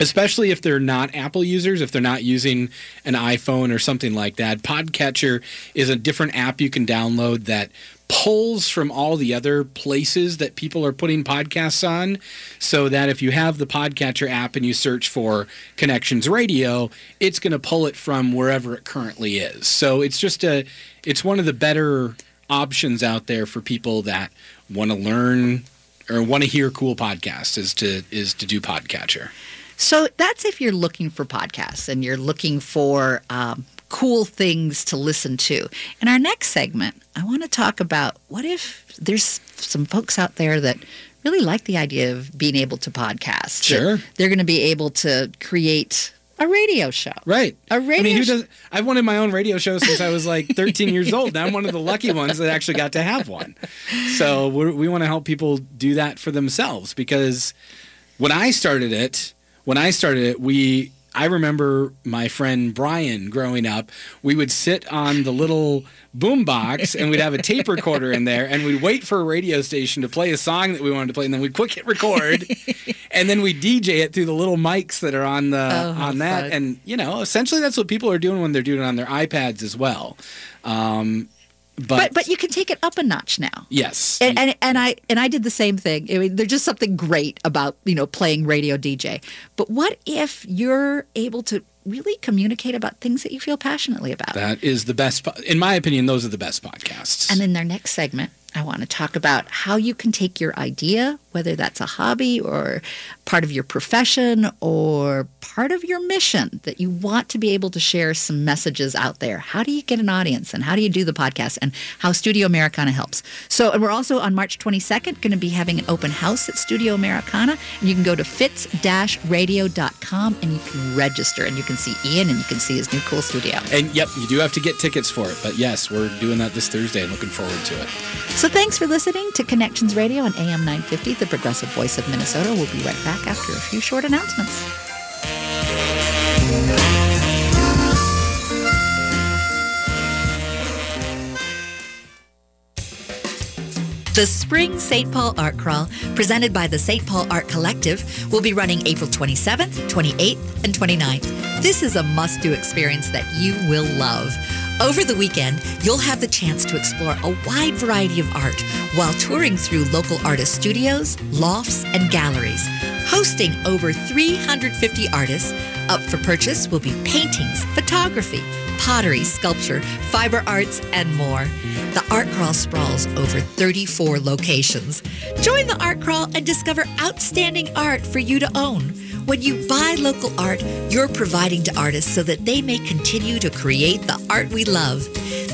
especially 0.00 0.50
if 0.50 0.60
they're 0.60 0.80
not 0.80 1.14
Apple 1.14 1.44
users, 1.44 1.80
if 1.80 1.92
they're 1.92 2.02
not 2.02 2.24
using 2.24 2.68
an 3.04 3.14
iPhone 3.14 3.72
or 3.72 3.78
something 3.78 4.12
like 4.12 4.36
that. 4.36 4.62
Podcatcher 4.62 5.42
is 5.74 5.88
a 5.88 5.96
different 5.96 6.36
app 6.36 6.60
you 6.60 6.70
can 6.70 6.84
download 6.84 7.44
that 7.44 7.70
pulls 8.08 8.68
from 8.68 8.90
all 8.90 9.16
the 9.16 9.32
other 9.32 9.64
places 9.64 10.36
that 10.36 10.56
people 10.56 10.84
are 10.84 10.92
putting 10.92 11.24
podcasts 11.24 11.88
on 11.88 12.18
so 12.58 12.88
that 12.88 13.08
if 13.08 13.22
you 13.22 13.30
have 13.30 13.58
the 13.58 13.66
podcatcher 13.66 14.28
app 14.28 14.56
and 14.56 14.66
you 14.66 14.74
search 14.74 15.08
for 15.08 15.46
connections 15.76 16.28
radio 16.28 16.90
it's 17.18 17.38
going 17.38 17.52
to 17.52 17.58
pull 17.58 17.86
it 17.86 17.96
from 17.96 18.32
wherever 18.32 18.74
it 18.74 18.84
currently 18.84 19.38
is. 19.38 19.66
So 19.66 20.02
it's 20.02 20.18
just 20.18 20.44
a 20.44 20.64
it's 21.04 21.24
one 21.24 21.38
of 21.38 21.44
the 21.46 21.52
better 21.52 22.16
options 22.50 23.02
out 23.02 23.26
there 23.26 23.46
for 23.46 23.60
people 23.60 24.02
that 24.02 24.30
want 24.72 24.90
to 24.90 24.96
learn 24.96 25.64
or 26.10 26.22
want 26.22 26.42
to 26.42 26.48
hear 26.48 26.70
cool 26.70 26.94
podcasts 26.94 27.56
is 27.56 27.74
to 27.74 28.02
is 28.10 28.34
to 28.34 28.46
do 28.46 28.60
podcatcher. 28.60 29.30
So 29.76 30.08
that's 30.16 30.44
if 30.44 30.60
you're 30.60 30.72
looking 30.72 31.10
for 31.10 31.24
podcasts 31.24 31.88
and 31.88 32.04
you're 32.04 32.16
looking 32.16 32.60
for 32.60 33.22
um, 33.28 33.64
cool 33.94 34.24
things 34.24 34.84
to 34.86 34.96
listen 34.96 35.36
to. 35.36 35.68
In 36.00 36.08
our 36.08 36.18
next 36.18 36.48
segment, 36.48 37.00
I 37.14 37.24
want 37.24 37.42
to 37.42 37.48
talk 37.48 37.78
about 37.78 38.16
what 38.26 38.44
if 38.44 38.84
there's 39.00 39.40
some 39.54 39.84
folks 39.84 40.18
out 40.18 40.34
there 40.34 40.60
that 40.60 40.78
really 41.22 41.38
like 41.38 41.62
the 41.62 41.76
idea 41.76 42.10
of 42.10 42.36
being 42.36 42.56
able 42.56 42.76
to 42.78 42.90
podcast. 42.90 43.62
Sure. 43.62 43.98
They're 44.16 44.28
going 44.28 44.40
to 44.40 44.44
be 44.44 44.62
able 44.62 44.90
to 44.90 45.30
create 45.40 46.12
a 46.40 46.48
radio 46.48 46.90
show. 46.90 47.12
Right. 47.24 47.56
A 47.70 47.78
radio 47.78 48.00
I 48.00 48.02
mean, 48.02 48.16
who 48.16 48.24
does 48.24 48.44
I've 48.72 48.84
wanted 48.84 49.04
my 49.04 49.18
own 49.18 49.30
radio 49.30 49.58
show 49.58 49.78
since 49.78 50.00
I 50.00 50.08
was 50.08 50.26
like 50.26 50.48
13 50.56 50.92
years 50.92 51.12
old. 51.12 51.32
Now 51.32 51.46
I'm 51.46 51.52
one 51.52 51.64
of 51.64 51.70
the 51.70 51.78
lucky 51.78 52.12
ones 52.12 52.38
that 52.38 52.50
actually 52.50 52.74
got 52.74 52.90
to 52.94 53.02
have 53.02 53.28
one. 53.28 53.54
So 54.16 54.48
we 54.48 54.88
want 54.88 55.04
to 55.04 55.06
help 55.06 55.24
people 55.24 55.58
do 55.58 55.94
that 55.94 56.18
for 56.18 56.32
themselves 56.32 56.94
because 56.94 57.54
when 58.18 58.32
I 58.32 58.50
started 58.50 58.92
it, 58.92 59.34
when 59.64 59.78
I 59.78 59.90
started 59.90 60.24
it, 60.24 60.40
we 60.40 60.90
I 61.14 61.26
remember 61.26 61.92
my 62.04 62.28
friend 62.28 62.74
Brian 62.74 63.30
growing 63.30 63.66
up. 63.66 63.90
We 64.22 64.34
would 64.34 64.50
sit 64.50 64.90
on 64.92 65.22
the 65.22 65.32
little 65.32 65.84
boom 66.12 66.44
box 66.44 66.94
and 66.94 67.10
we'd 67.10 67.20
have 67.20 67.34
a 67.34 67.38
tape 67.38 67.68
recorder 67.68 68.12
in 68.12 68.24
there 68.24 68.48
and 68.48 68.64
we'd 68.64 68.82
wait 68.82 69.04
for 69.04 69.20
a 69.20 69.24
radio 69.24 69.60
station 69.62 70.02
to 70.02 70.08
play 70.08 70.30
a 70.30 70.36
song 70.36 70.72
that 70.72 70.82
we 70.82 70.90
wanted 70.90 71.08
to 71.08 71.12
play 71.12 71.24
and 71.24 71.34
then 71.34 71.40
we'd 71.40 71.54
quick 71.54 71.72
hit 71.72 71.86
record 71.86 72.44
and 73.10 73.28
then 73.28 73.42
we 73.42 73.52
DJ 73.52 74.00
it 74.04 74.12
through 74.12 74.24
the 74.24 74.34
little 74.34 74.56
mics 74.56 75.00
that 75.00 75.14
are 75.14 75.24
on 75.24 75.50
the 75.50 75.70
oh, 75.72 75.90
on 76.00 76.18
that 76.18 76.42
fun. 76.42 76.52
and 76.52 76.80
you 76.84 76.96
know 76.96 77.20
essentially 77.20 77.60
that's 77.60 77.76
what 77.76 77.88
people 77.88 78.10
are 78.10 78.18
doing 78.18 78.40
when 78.40 78.52
they're 78.52 78.62
doing 78.62 78.80
it 78.80 78.84
on 78.84 78.96
their 78.96 79.06
iPads 79.06 79.62
as 79.62 79.76
well. 79.76 80.16
Um, 80.64 81.28
but, 81.76 81.88
but, 81.88 82.14
but 82.14 82.26
you 82.28 82.36
can 82.36 82.50
take 82.50 82.70
it 82.70 82.78
up 82.82 82.98
a 82.98 83.02
notch 83.02 83.38
now. 83.38 83.66
Yes, 83.68 84.18
and, 84.20 84.38
and 84.38 84.54
and 84.62 84.78
I 84.78 84.96
and 85.08 85.18
I 85.18 85.28
did 85.28 85.42
the 85.42 85.50
same 85.50 85.76
thing. 85.76 86.08
I 86.12 86.18
mean, 86.18 86.36
there's 86.36 86.48
just 86.48 86.64
something 86.64 86.96
great 86.96 87.40
about 87.44 87.76
you 87.84 87.94
know 87.94 88.06
playing 88.06 88.46
radio 88.46 88.76
DJ. 88.76 89.22
But 89.56 89.70
what 89.70 89.98
if 90.06 90.44
you're 90.46 91.06
able 91.16 91.42
to 91.44 91.64
really 91.84 92.16
communicate 92.18 92.74
about 92.74 93.00
things 93.00 93.22
that 93.22 93.32
you 93.32 93.40
feel 93.40 93.56
passionately 93.56 94.12
about? 94.12 94.34
That 94.34 94.62
is 94.62 94.84
the 94.84 94.94
best. 94.94 95.26
In 95.44 95.58
my 95.58 95.74
opinion, 95.74 96.06
those 96.06 96.24
are 96.24 96.28
the 96.28 96.38
best 96.38 96.62
podcasts. 96.62 97.30
And 97.30 97.40
in 97.40 97.52
their 97.52 97.64
next 97.64 97.90
segment, 97.90 98.30
I 98.54 98.62
want 98.62 98.80
to 98.80 98.86
talk 98.86 99.16
about 99.16 99.46
how 99.48 99.76
you 99.76 99.94
can 99.94 100.12
take 100.12 100.38
your 100.40 100.58
idea, 100.58 101.18
whether 101.32 101.56
that's 101.56 101.80
a 101.80 101.86
hobby 101.86 102.38
or 102.40 102.82
part 103.24 103.42
of 103.42 103.50
your 103.50 103.64
profession 103.64 104.50
or 104.60 105.26
part 105.40 105.72
of 105.72 105.82
your 105.82 106.00
mission 106.06 106.60
that 106.62 106.78
you 106.80 106.88
want 106.90 107.28
to 107.30 107.38
be 107.38 107.50
able 107.50 107.70
to 107.70 107.80
share 107.80 108.14
some 108.14 108.44
messages 108.44 108.94
out 108.94 109.18
there. 109.18 109.38
How 109.38 109.64
do 109.64 109.72
you 109.72 109.82
get 109.82 109.98
an 109.98 110.08
audience 110.08 110.54
and 110.54 110.62
how 110.62 110.76
do 110.76 110.82
you 110.82 110.88
do 110.88 111.04
the 111.04 111.12
podcast 111.12 111.58
and 111.60 111.72
how 111.98 112.12
Studio 112.12 112.46
Americana 112.46 112.92
helps? 112.92 113.24
So, 113.48 113.72
and 113.72 113.82
we're 113.82 113.90
also 113.90 114.20
on 114.20 114.32
March 114.34 114.58
22nd 114.58 115.20
going 115.20 115.32
to 115.32 115.36
be 115.36 115.48
having 115.48 115.80
an 115.80 115.84
open 115.88 116.12
house 116.12 116.48
at 116.48 116.56
Studio 116.56 116.94
Americana 116.94 117.58
and 117.80 117.88
you 117.88 117.94
can 117.94 118.04
go 118.04 118.14
to 118.14 118.24
fitz-radio.com 118.24 120.36
and 120.42 120.52
you 120.52 120.60
can 120.60 120.96
register 120.96 121.44
and 121.44 121.56
you 121.56 121.64
can 121.64 121.76
see 121.76 121.94
Ian 122.08 122.28
and 122.28 122.38
you 122.38 122.44
can 122.44 122.60
see 122.60 122.76
his 122.76 122.92
new 122.92 123.00
cool 123.00 123.22
studio. 123.22 123.58
And 123.72 123.92
yep, 123.94 124.08
you 124.18 124.28
do 124.28 124.38
have 124.38 124.52
to 124.52 124.60
get 124.60 124.78
tickets 124.78 125.10
for 125.10 125.28
it, 125.28 125.36
but 125.42 125.58
yes, 125.58 125.90
we're 125.90 126.16
doing 126.20 126.38
that 126.38 126.52
this 126.52 126.68
Thursday 126.68 127.02
and 127.02 127.10
looking 127.10 127.30
forward 127.30 127.58
to 127.64 127.74
it. 127.82 127.88
So 128.36 128.43
thanks 128.48 128.76
for 128.76 128.86
listening 128.86 129.30
to 129.32 129.42
Connections 129.42 129.96
Radio 129.96 130.22
on 130.24 130.34
AM 130.36 130.66
950, 130.66 131.14
the 131.14 131.26
progressive 131.26 131.68
voice 131.70 131.96
of 131.96 132.08
Minnesota. 132.10 132.50
We'll 132.50 132.70
be 132.72 132.82
right 132.84 133.04
back 133.04 133.26
after 133.26 133.52
a 133.52 133.60
few 133.60 133.80
short 133.80 134.04
announcements. 134.04 134.62
The 144.14 144.26
Spring 144.26 144.78
St. 144.78 145.10
Paul 145.10 145.34
Art 145.38 145.56
Crawl, 145.58 145.88
presented 146.14 146.52
by 146.52 146.66
the 146.66 146.78
St. 146.78 147.04
Paul 147.04 147.26
Art 147.32 147.48
Collective, 147.48 148.30
will 148.30 148.42
be 148.42 148.52
running 148.52 148.86
April 148.86 149.10
27th, 149.10 149.88
28th, 149.88 150.64
and 150.64 150.72
29th. 150.72 151.62
This 151.62 151.82
is 151.82 151.96
a 151.96 152.02
must 152.02 152.40
do 152.40 152.52
experience 152.52 153.10
that 153.10 153.24
you 153.34 153.54
will 153.68 153.86
love. 153.98 154.32
Over 154.80 155.04
the 155.04 155.14
weekend, 155.14 155.62
you'll 155.82 155.98
have 155.98 156.20
the 156.20 156.26
chance 156.26 156.64
to 156.64 156.76
explore 156.76 157.16
a 157.22 157.36
wide 157.46 157.74
variety 157.74 158.18
of 158.18 158.34
art 158.34 158.60
while 158.96 159.12
touring 159.14 159.56
through 159.56 159.84
local 159.86 160.18
artist 160.26 160.54
studios, 160.54 161.20
lofts, 161.30 161.84
and 161.84 162.10
galleries. 162.10 162.66
Hosting 163.06 163.52
over 163.66 163.92
350 163.92 165.08
artists, 165.10 165.52
up 165.88 166.00
for 166.00 166.16
purchase 166.18 166.66
will 166.68 166.80
be 166.80 166.90
paintings, 167.04 167.62
photography, 167.74 168.40
pottery, 168.78 169.22
sculpture, 169.22 169.80
fiber 170.10 170.42
arts, 170.46 170.80
and 170.92 171.14
more. 171.14 171.44
The 171.92 172.04
Art 172.10 172.26
Crawl 172.30 172.52
sprawls 172.52 173.06
over 173.16 173.40
34 173.40 174.18
locations. 174.18 175.02
Join 175.40 175.68
the 175.68 175.80
Art 175.80 176.00
Crawl 176.00 176.24
and 176.34 176.44
discover 176.44 176.84
outstanding 177.00 177.68
art 177.76 178.04
for 178.04 178.18
you 178.18 178.40
to 178.40 178.50
own. 178.56 178.92
When 179.26 179.40
you 179.40 179.66
buy 179.66 179.96
local 179.98 180.38
art, 180.38 180.62
you're 180.90 181.08
providing 181.08 181.62
to 181.64 181.78
artists 181.78 182.14
so 182.14 182.22
that 182.24 182.44
they 182.44 182.60
may 182.60 182.76
continue 182.78 183.38
to 183.38 183.48
create 183.48 184.02
the 184.02 184.22
art 184.28 184.50
we 184.50 184.64
love. 184.66 185.02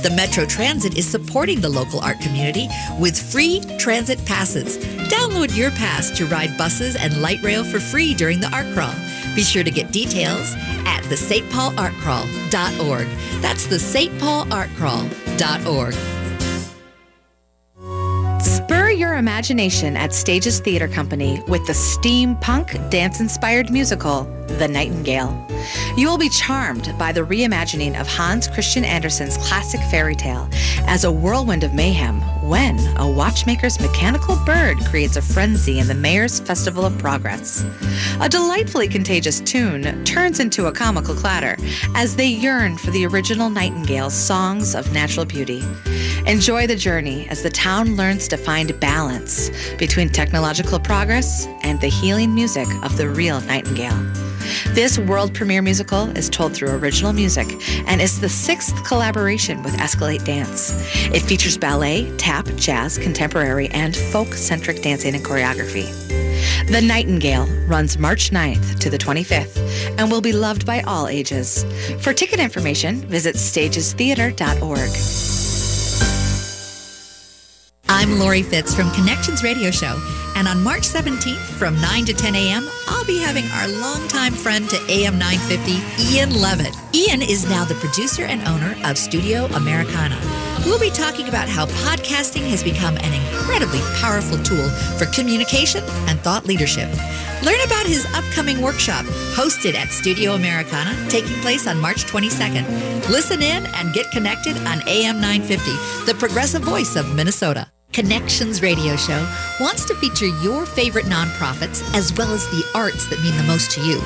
The 0.02 0.12
Metro 0.16 0.44
Transit 0.44 0.98
is 0.98 1.08
supporting 1.08 1.60
the 1.60 1.68
local 1.68 2.00
art 2.00 2.18
community 2.20 2.68
with 2.98 3.16
free 3.16 3.60
transit 3.78 4.24
passes. 4.26 4.78
Download 5.08 5.56
your 5.56 5.70
pass 5.70 6.10
to 6.18 6.26
ride 6.26 6.58
buses 6.58 6.96
and 6.96 7.22
light 7.22 7.42
rail 7.42 7.62
for 7.62 7.78
free 7.78 8.12
during 8.12 8.40
the 8.40 8.52
art 8.52 8.66
crawl. 8.74 8.94
Be 9.36 9.42
sure 9.42 9.62
to 9.62 9.70
get 9.70 9.92
details 9.92 10.54
at 10.84 11.02
the 11.04 11.16
St. 11.16 11.48
Paul 11.50 11.72
Art 11.78 11.94
Crawl.org. 11.94 13.06
That's 13.40 13.66
the 13.66 13.78
St. 13.78 14.18
Paul 14.18 14.52
Art 14.52 14.70
Crawl.org. 14.76 16.19
Your 19.00 19.14
imagination 19.14 19.96
at 19.96 20.12
Stages 20.12 20.60
Theater 20.60 20.86
Company 20.86 21.40
with 21.48 21.66
the 21.66 21.72
steampunk 21.72 22.90
dance-inspired 22.90 23.70
musical, 23.70 24.24
The 24.58 24.68
Nightingale. 24.68 25.46
You 25.96 26.06
will 26.06 26.18
be 26.18 26.28
charmed 26.28 26.92
by 26.98 27.10
the 27.10 27.22
reimagining 27.22 27.98
of 27.98 28.06
Hans 28.06 28.46
Christian 28.46 28.84
Andersen's 28.84 29.38
classic 29.38 29.80
fairy 29.90 30.14
tale 30.14 30.50
as 30.86 31.04
a 31.04 31.10
whirlwind 31.10 31.64
of 31.64 31.72
mayhem 31.72 32.20
when 32.46 32.78
a 32.98 33.10
watchmaker's 33.10 33.80
mechanical 33.80 34.36
bird 34.44 34.76
creates 34.84 35.16
a 35.16 35.22
frenzy 35.22 35.78
in 35.78 35.86
the 35.86 35.94
Mayor's 35.94 36.38
Festival 36.38 36.84
of 36.84 36.98
Progress. 36.98 37.64
A 38.20 38.28
delightfully 38.28 38.86
contagious 38.86 39.40
tune 39.40 40.04
turns 40.04 40.40
into 40.40 40.66
a 40.66 40.72
comical 40.72 41.14
clatter 41.14 41.56
as 41.94 42.16
they 42.16 42.28
yearn 42.28 42.76
for 42.76 42.90
the 42.90 43.06
original 43.06 43.48
Nightingale's 43.48 44.12
songs 44.12 44.74
of 44.74 44.92
natural 44.92 45.24
beauty. 45.24 45.64
Enjoy 46.26 46.66
the 46.66 46.76
journey 46.76 47.26
as 47.28 47.42
the 47.42 47.50
town 47.50 47.96
learns 47.96 48.28
to 48.28 48.36
find 48.36 48.78
balance 48.78 49.50
between 49.76 50.08
technological 50.08 50.78
progress 50.78 51.46
and 51.62 51.80
the 51.80 51.88
healing 51.88 52.34
music 52.34 52.68
of 52.82 52.96
the 52.96 53.08
real 53.08 53.40
Nightingale. 53.42 53.98
This 54.74 54.98
world 54.98 55.34
premiere 55.34 55.62
musical 55.62 56.08
is 56.16 56.28
told 56.28 56.54
through 56.54 56.70
original 56.70 57.12
music 57.12 57.46
and 57.86 58.00
is 58.00 58.20
the 58.20 58.28
sixth 58.28 58.84
collaboration 58.84 59.62
with 59.62 59.74
Escalate 59.74 60.24
Dance. 60.24 60.72
It 61.12 61.22
features 61.22 61.56
ballet, 61.56 62.14
tap, 62.16 62.46
jazz, 62.56 62.98
contemporary, 62.98 63.68
and 63.68 63.96
folk-centric 63.96 64.82
dancing 64.82 65.14
and 65.14 65.24
choreography. 65.24 65.88
The 66.68 66.80
Nightingale 66.80 67.46
runs 67.66 67.98
March 67.98 68.30
9th 68.30 68.78
to 68.80 68.90
the 68.90 68.98
25th 68.98 69.98
and 69.98 70.10
will 70.10 70.20
be 70.20 70.32
loved 70.32 70.66
by 70.66 70.80
all 70.82 71.08
ages. 71.08 71.64
For 72.00 72.12
ticket 72.12 72.40
information, 72.40 72.96
visit 73.02 73.36
stagestheater.org. 73.36 75.39
I'm 78.00 78.18
Lori 78.18 78.42
Fitz 78.42 78.74
from 78.74 78.90
Connections 78.92 79.42
Radio 79.42 79.70
Show, 79.70 80.00
and 80.34 80.48
on 80.48 80.62
March 80.62 80.88
17th 80.88 81.36
from 81.58 81.78
9 81.82 82.06
to 82.06 82.14
10 82.14 82.34
a.m., 82.34 82.66
I'll 82.88 83.04
be 83.04 83.18
having 83.18 83.44
our 83.52 83.68
longtime 83.68 84.32
friend 84.32 84.66
to 84.70 84.76
AM 84.88 85.18
950, 85.18 86.16
Ian 86.16 86.30
Levitt. 86.40 86.74
Ian 86.94 87.20
is 87.20 87.46
now 87.50 87.66
the 87.66 87.74
producer 87.74 88.24
and 88.24 88.40
owner 88.48 88.74
of 88.88 88.96
Studio 88.96 89.44
Americana. 89.54 90.18
We'll 90.64 90.80
be 90.80 90.88
talking 90.88 91.28
about 91.28 91.50
how 91.50 91.66
podcasting 91.66 92.48
has 92.48 92.64
become 92.64 92.96
an 92.96 93.12
incredibly 93.12 93.80
powerful 94.00 94.38
tool 94.42 94.70
for 94.96 95.04
communication 95.04 95.84
and 96.08 96.18
thought 96.20 96.46
leadership. 96.46 96.88
Learn 97.42 97.60
about 97.66 97.84
his 97.84 98.06
upcoming 98.14 98.62
workshop, 98.62 99.04
hosted 99.36 99.74
at 99.74 99.90
Studio 99.90 100.32
Americana, 100.32 100.96
taking 101.10 101.36
place 101.42 101.66
on 101.66 101.78
March 101.78 102.06
22nd. 102.06 102.64
Listen 103.10 103.42
in 103.42 103.66
and 103.76 103.92
get 103.92 104.10
connected 104.10 104.56
on 104.66 104.80
AM 104.88 105.20
950, 105.20 106.06
the 106.10 106.16
progressive 106.18 106.62
voice 106.62 106.96
of 106.96 107.14
Minnesota. 107.14 107.70
Connections 107.92 108.62
Radio 108.62 108.94
Show 108.94 109.28
wants 109.58 109.84
to 109.86 109.94
feature 109.96 110.28
your 110.42 110.64
favorite 110.64 111.06
nonprofits 111.06 111.82
as 111.92 112.14
well 112.14 112.32
as 112.32 112.46
the 112.46 112.64
arts 112.72 113.08
that 113.10 113.20
mean 113.20 113.36
the 113.36 113.42
most 113.42 113.72
to 113.72 113.80
you. 113.80 114.00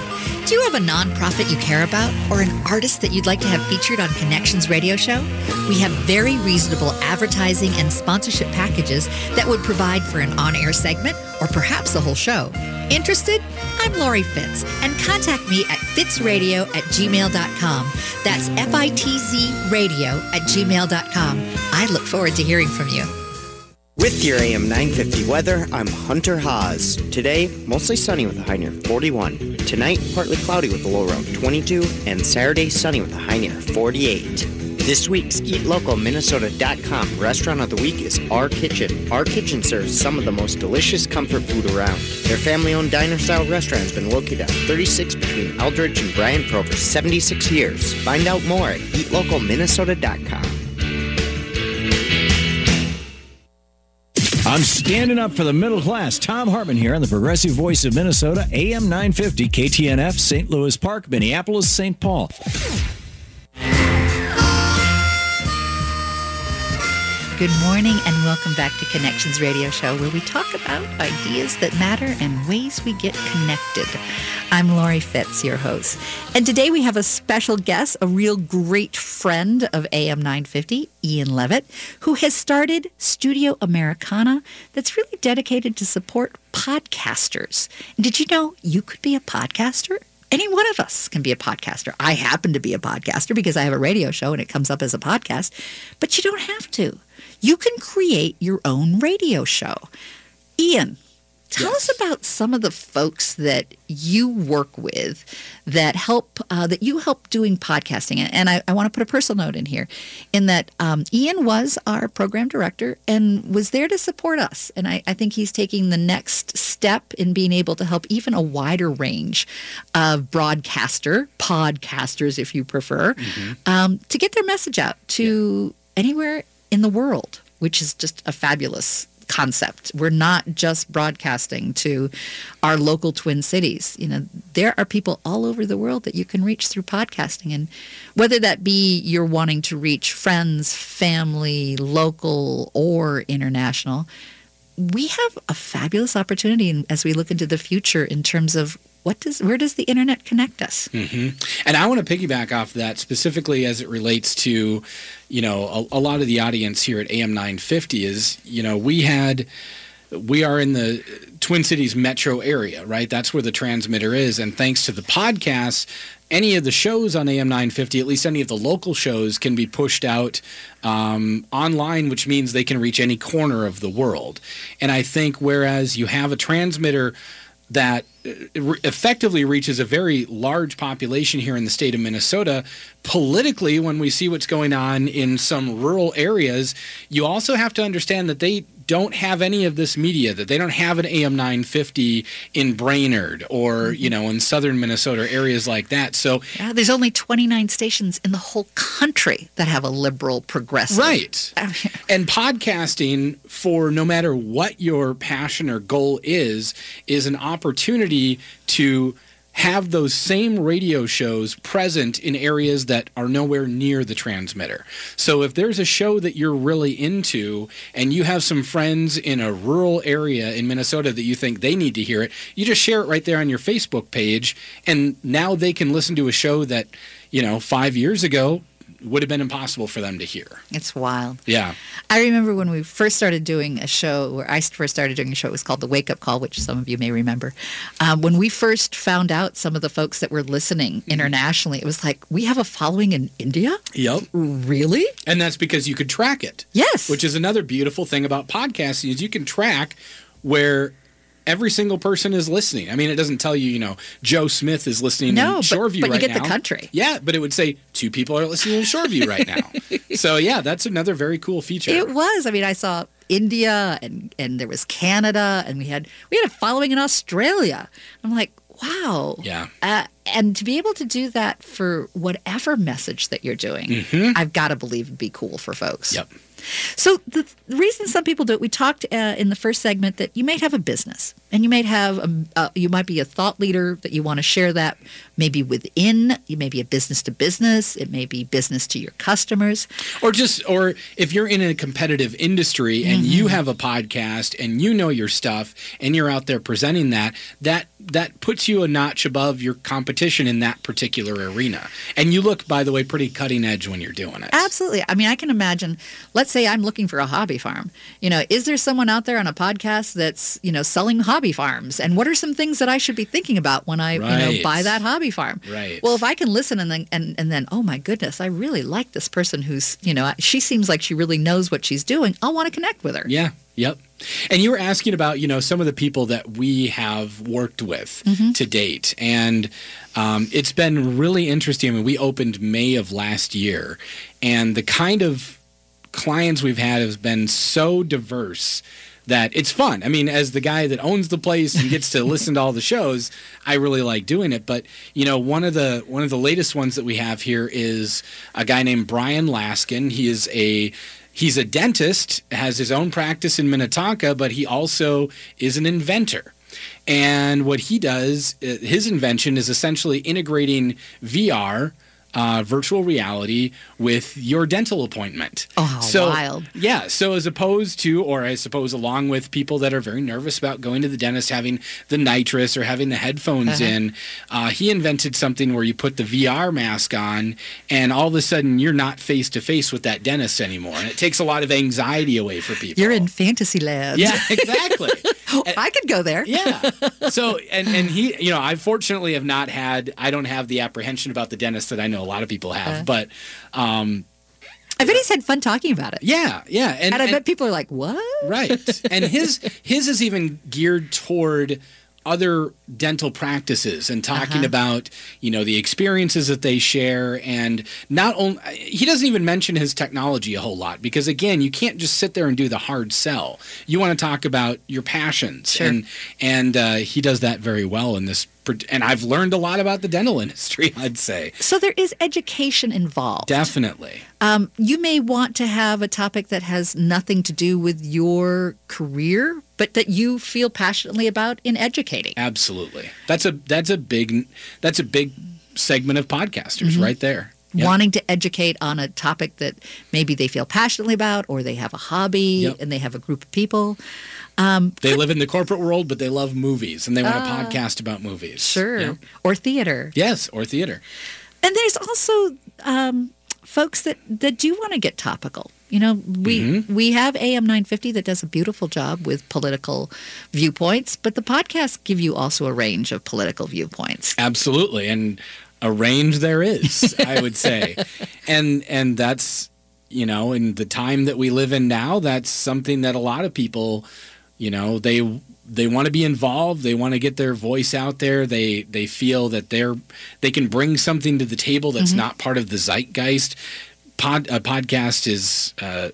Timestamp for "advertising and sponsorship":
7.03-8.49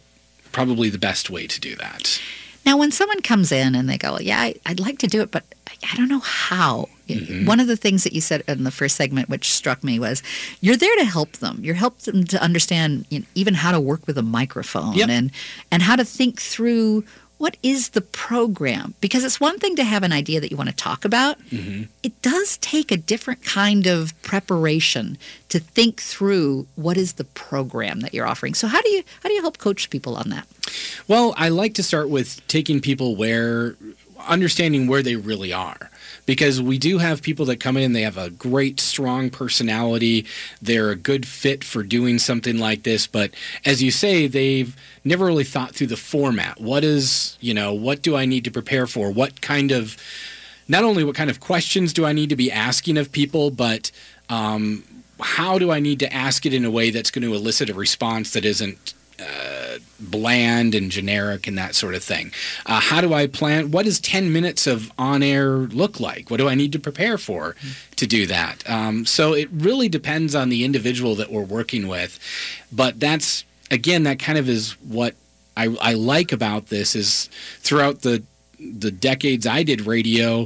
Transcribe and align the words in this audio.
probably 0.53 0.88
the 0.88 0.99
best 0.99 1.28
way 1.30 1.47
to 1.47 1.61
do 1.61 1.76
that. 1.76 2.20
Now, 2.64 2.76
when 2.76 2.93
someone 2.93 3.20
comes 3.22 3.53
in 3.53 3.74
and 3.74 3.88
they 3.88 3.99
go, 3.99 4.18
"Yeah, 4.18 4.41
I, 4.41 4.55
I'd 4.66 4.80
like 4.80 4.99
to 4.99 5.07
do 5.07 5.20
it, 5.22 5.30
but 5.30 5.45
I- 5.68 5.93
I 5.93 5.97
don't 5.97 6.09
know 6.09 6.20
how." 6.20 6.88
Mm-hmm. 7.09 7.45
One 7.47 7.59
of 7.59 7.66
the 7.66 7.76
things 7.76 8.05
that 8.05 8.12
you 8.12 8.20
said 8.20 8.45
in 8.47 8.62
the 8.64 8.70
first 8.70 8.95
segment, 8.97 9.28
which 9.28 9.51
struck 9.53 9.82
me, 9.82 9.99
was 9.99 10.22
you're 10.61 10.76
there 10.76 10.95
to 10.97 11.05
help 11.05 11.32
them. 11.38 11.59
You're 11.62 11.74
help 11.74 11.99
them 12.01 12.24
to 12.24 12.41
understand 12.41 13.05
you 13.11 13.20
know, 13.20 13.24
even 13.34 13.55
how 13.55 13.72
to 13.72 13.80
work 13.80 14.07
with 14.07 14.16
a 14.16 14.22
microphone 14.22 14.95
Yep. 14.95 15.09
and 15.09 15.30
and 15.72 15.82
how 15.82 15.97
to 15.97 16.05
think 16.05 16.41
through 16.41 17.05
what 17.41 17.57
is 17.62 17.91
the 17.91 18.03
program. 18.03 18.93
Because 19.01 19.24
it's 19.24 19.41
one 19.41 19.59
thing 19.59 19.74
to 19.76 19.82
have 19.82 20.03
an 20.03 20.12
idea 20.12 20.41
that 20.41 20.51
you 20.51 20.59
want 20.59 20.68
to 20.68 20.76
talk 20.76 21.07
about. 21.07 21.41
Mm-hmm. 21.49 21.84
It 22.03 22.20
does 22.20 22.59
take 22.59 22.93
a 22.93 22.99
different 22.99 23.43
kind 23.43 23.86
of 23.86 24.12
preparation 24.22 25.16
to 25.49 25.59
think 25.59 26.03
through 26.03 26.66
what 26.76 26.99
is 26.99 27.14
the 27.14 27.24
program 27.24 28.01
that 28.01 28.12
you're 28.12 28.26
offering. 28.26 28.53
So 28.53 28.68
how 28.68 28.82
do 28.82 28.91
you 28.91 29.03
how 29.22 29.30
do 29.30 29.34
you 29.34 29.41
help 29.41 29.57
coach 29.57 29.88
people 29.88 30.16
on 30.16 30.28
that? 30.28 30.47
Well, 31.09 31.32
I 31.38 31.49
like 31.49 31.72
to 31.74 31.82
start 31.82 32.11
with 32.11 32.47
taking 32.47 32.78
people 32.78 33.16
where, 33.16 33.74
understanding 34.28 34.86
where 34.86 35.03
they 35.03 35.16
really 35.16 35.53
are. 35.53 35.91
Because 36.30 36.62
we 36.62 36.78
do 36.78 36.98
have 36.98 37.22
people 37.22 37.44
that 37.46 37.58
come 37.58 37.76
in, 37.76 37.92
they 37.92 38.02
have 38.02 38.16
a 38.16 38.30
great, 38.30 38.78
strong 38.78 39.30
personality. 39.30 40.26
They're 40.62 40.90
a 40.90 40.94
good 40.94 41.26
fit 41.26 41.64
for 41.64 41.82
doing 41.82 42.20
something 42.20 42.56
like 42.56 42.84
this. 42.84 43.08
But 43.08 43.32
as 43.64 43.82
you 43.82 43.90
say, 43.90 44.28
they've 44.28 44.76
never 45.02 45.26
really 45.26 45.42
thought 45.42 45.74
through 45.74 45.88
the 45.88 45.96
format. 45.96 46.60
What 46.60 46.84
is, 46.84 47.36
you 47.40 47.52
know, 47.52 47.74
what 47.74 48.02
do 48.02 48.14
I 48.14 48.26
need 48.26 48.44
to 48.44 48.52
prepare 48.52 48.86
for? 48.86 49.10
What 49.10 49.40
kind 49.40 49.72
of, 49.72 49.96
not 50.68 50.84
only 50.84 51.02
what 51.02 51.16
kind 51.16 51.30
of 51.30 51.40
questions 51.40 51.92
do 51.92 52.06
I 52.06 52.12
need 52.12 52.28
to 52.28 52.36
be 52.36 52.52
asking 52.52 52.96
of 52.96 53.10
people, 53.10 53.50
but 53.50 53.90
um, 54.28 54.84
how 55.18 55.58
do 55.58 55.72
I 55.72 55.80
need 55.80 55.98
to 55.98 56.12
ask 56.14 56.46
it 56.46 56.54
in 56.54 56.64
a 56.64 56.70
way 56.70 56.90
that's 56.90 57.10
going 57.10 57.24
to 57.24 57.34
elicit 57.34 57.68
a 57.70 57.74
response 57.74 58.34
that 58.34 58.44
isn't 58.44 58.94
uh, 59.20 59.78
bland 59.98 60.74
and 60.74 60.90
generic 60.90 61.46
and 61.46 61.58
that 61.58 61.74
sort 61.74 61.94
of 61.94 62.02
thing. 62.02 62.32
Uh, 62.66 62.80
how 62.80 63.00
do 63.00 63.12
I 63.12 63.26
plan? 63.26 63.70
What 63.70 63.84
does 63.84 64.00
10 64.00 64.32
minutes 64.32 64.66
of 64.66 64.90
on 64.98 65.22
air 65.22 65.50
look 65.50 66.00
like? 66.00 66.30
What 66.30 66.38
do 66.38 66.48
I 66.48 66.54
need 66.54 66.72
to 66.72 66.78
prepare 66.78 67.18
for 67.18 67.54
to 67.96 68.06
do 68.06 68.26
that? 68.26 68.68
Um, 68.68 69.04
so 69.06 69.34
it 69.34 69.48
really 69.52 69.88
depends 69.88 70.34
on 70.34 70.48
the 70.48 70.64
individual 70.64 71.14
that 71.16 71.30
we're 71.30 71.42
working 71.42 71.86
with. 71.88 72.18
But 72.72 72.98
that's, 72.98 73.44
again, 73.70 74.04
that 74.04 74.18
kind 74.18 74.38
of 74.38 74.48
is 74.48 74.72
what 74.80 75.14
I, 75.56 75.76
I 75.80 75.94
like 75.94 76.32
about 76.32 76.68
this 76.68 76.96
is 76.96 77.28
throughout 77.58 78.00
the, 78.00 78.22
the 78.58 78.90
decades 78.90 79.46
I 79.46 79.62
did 79.62 79.82
radio, 79.82 80.44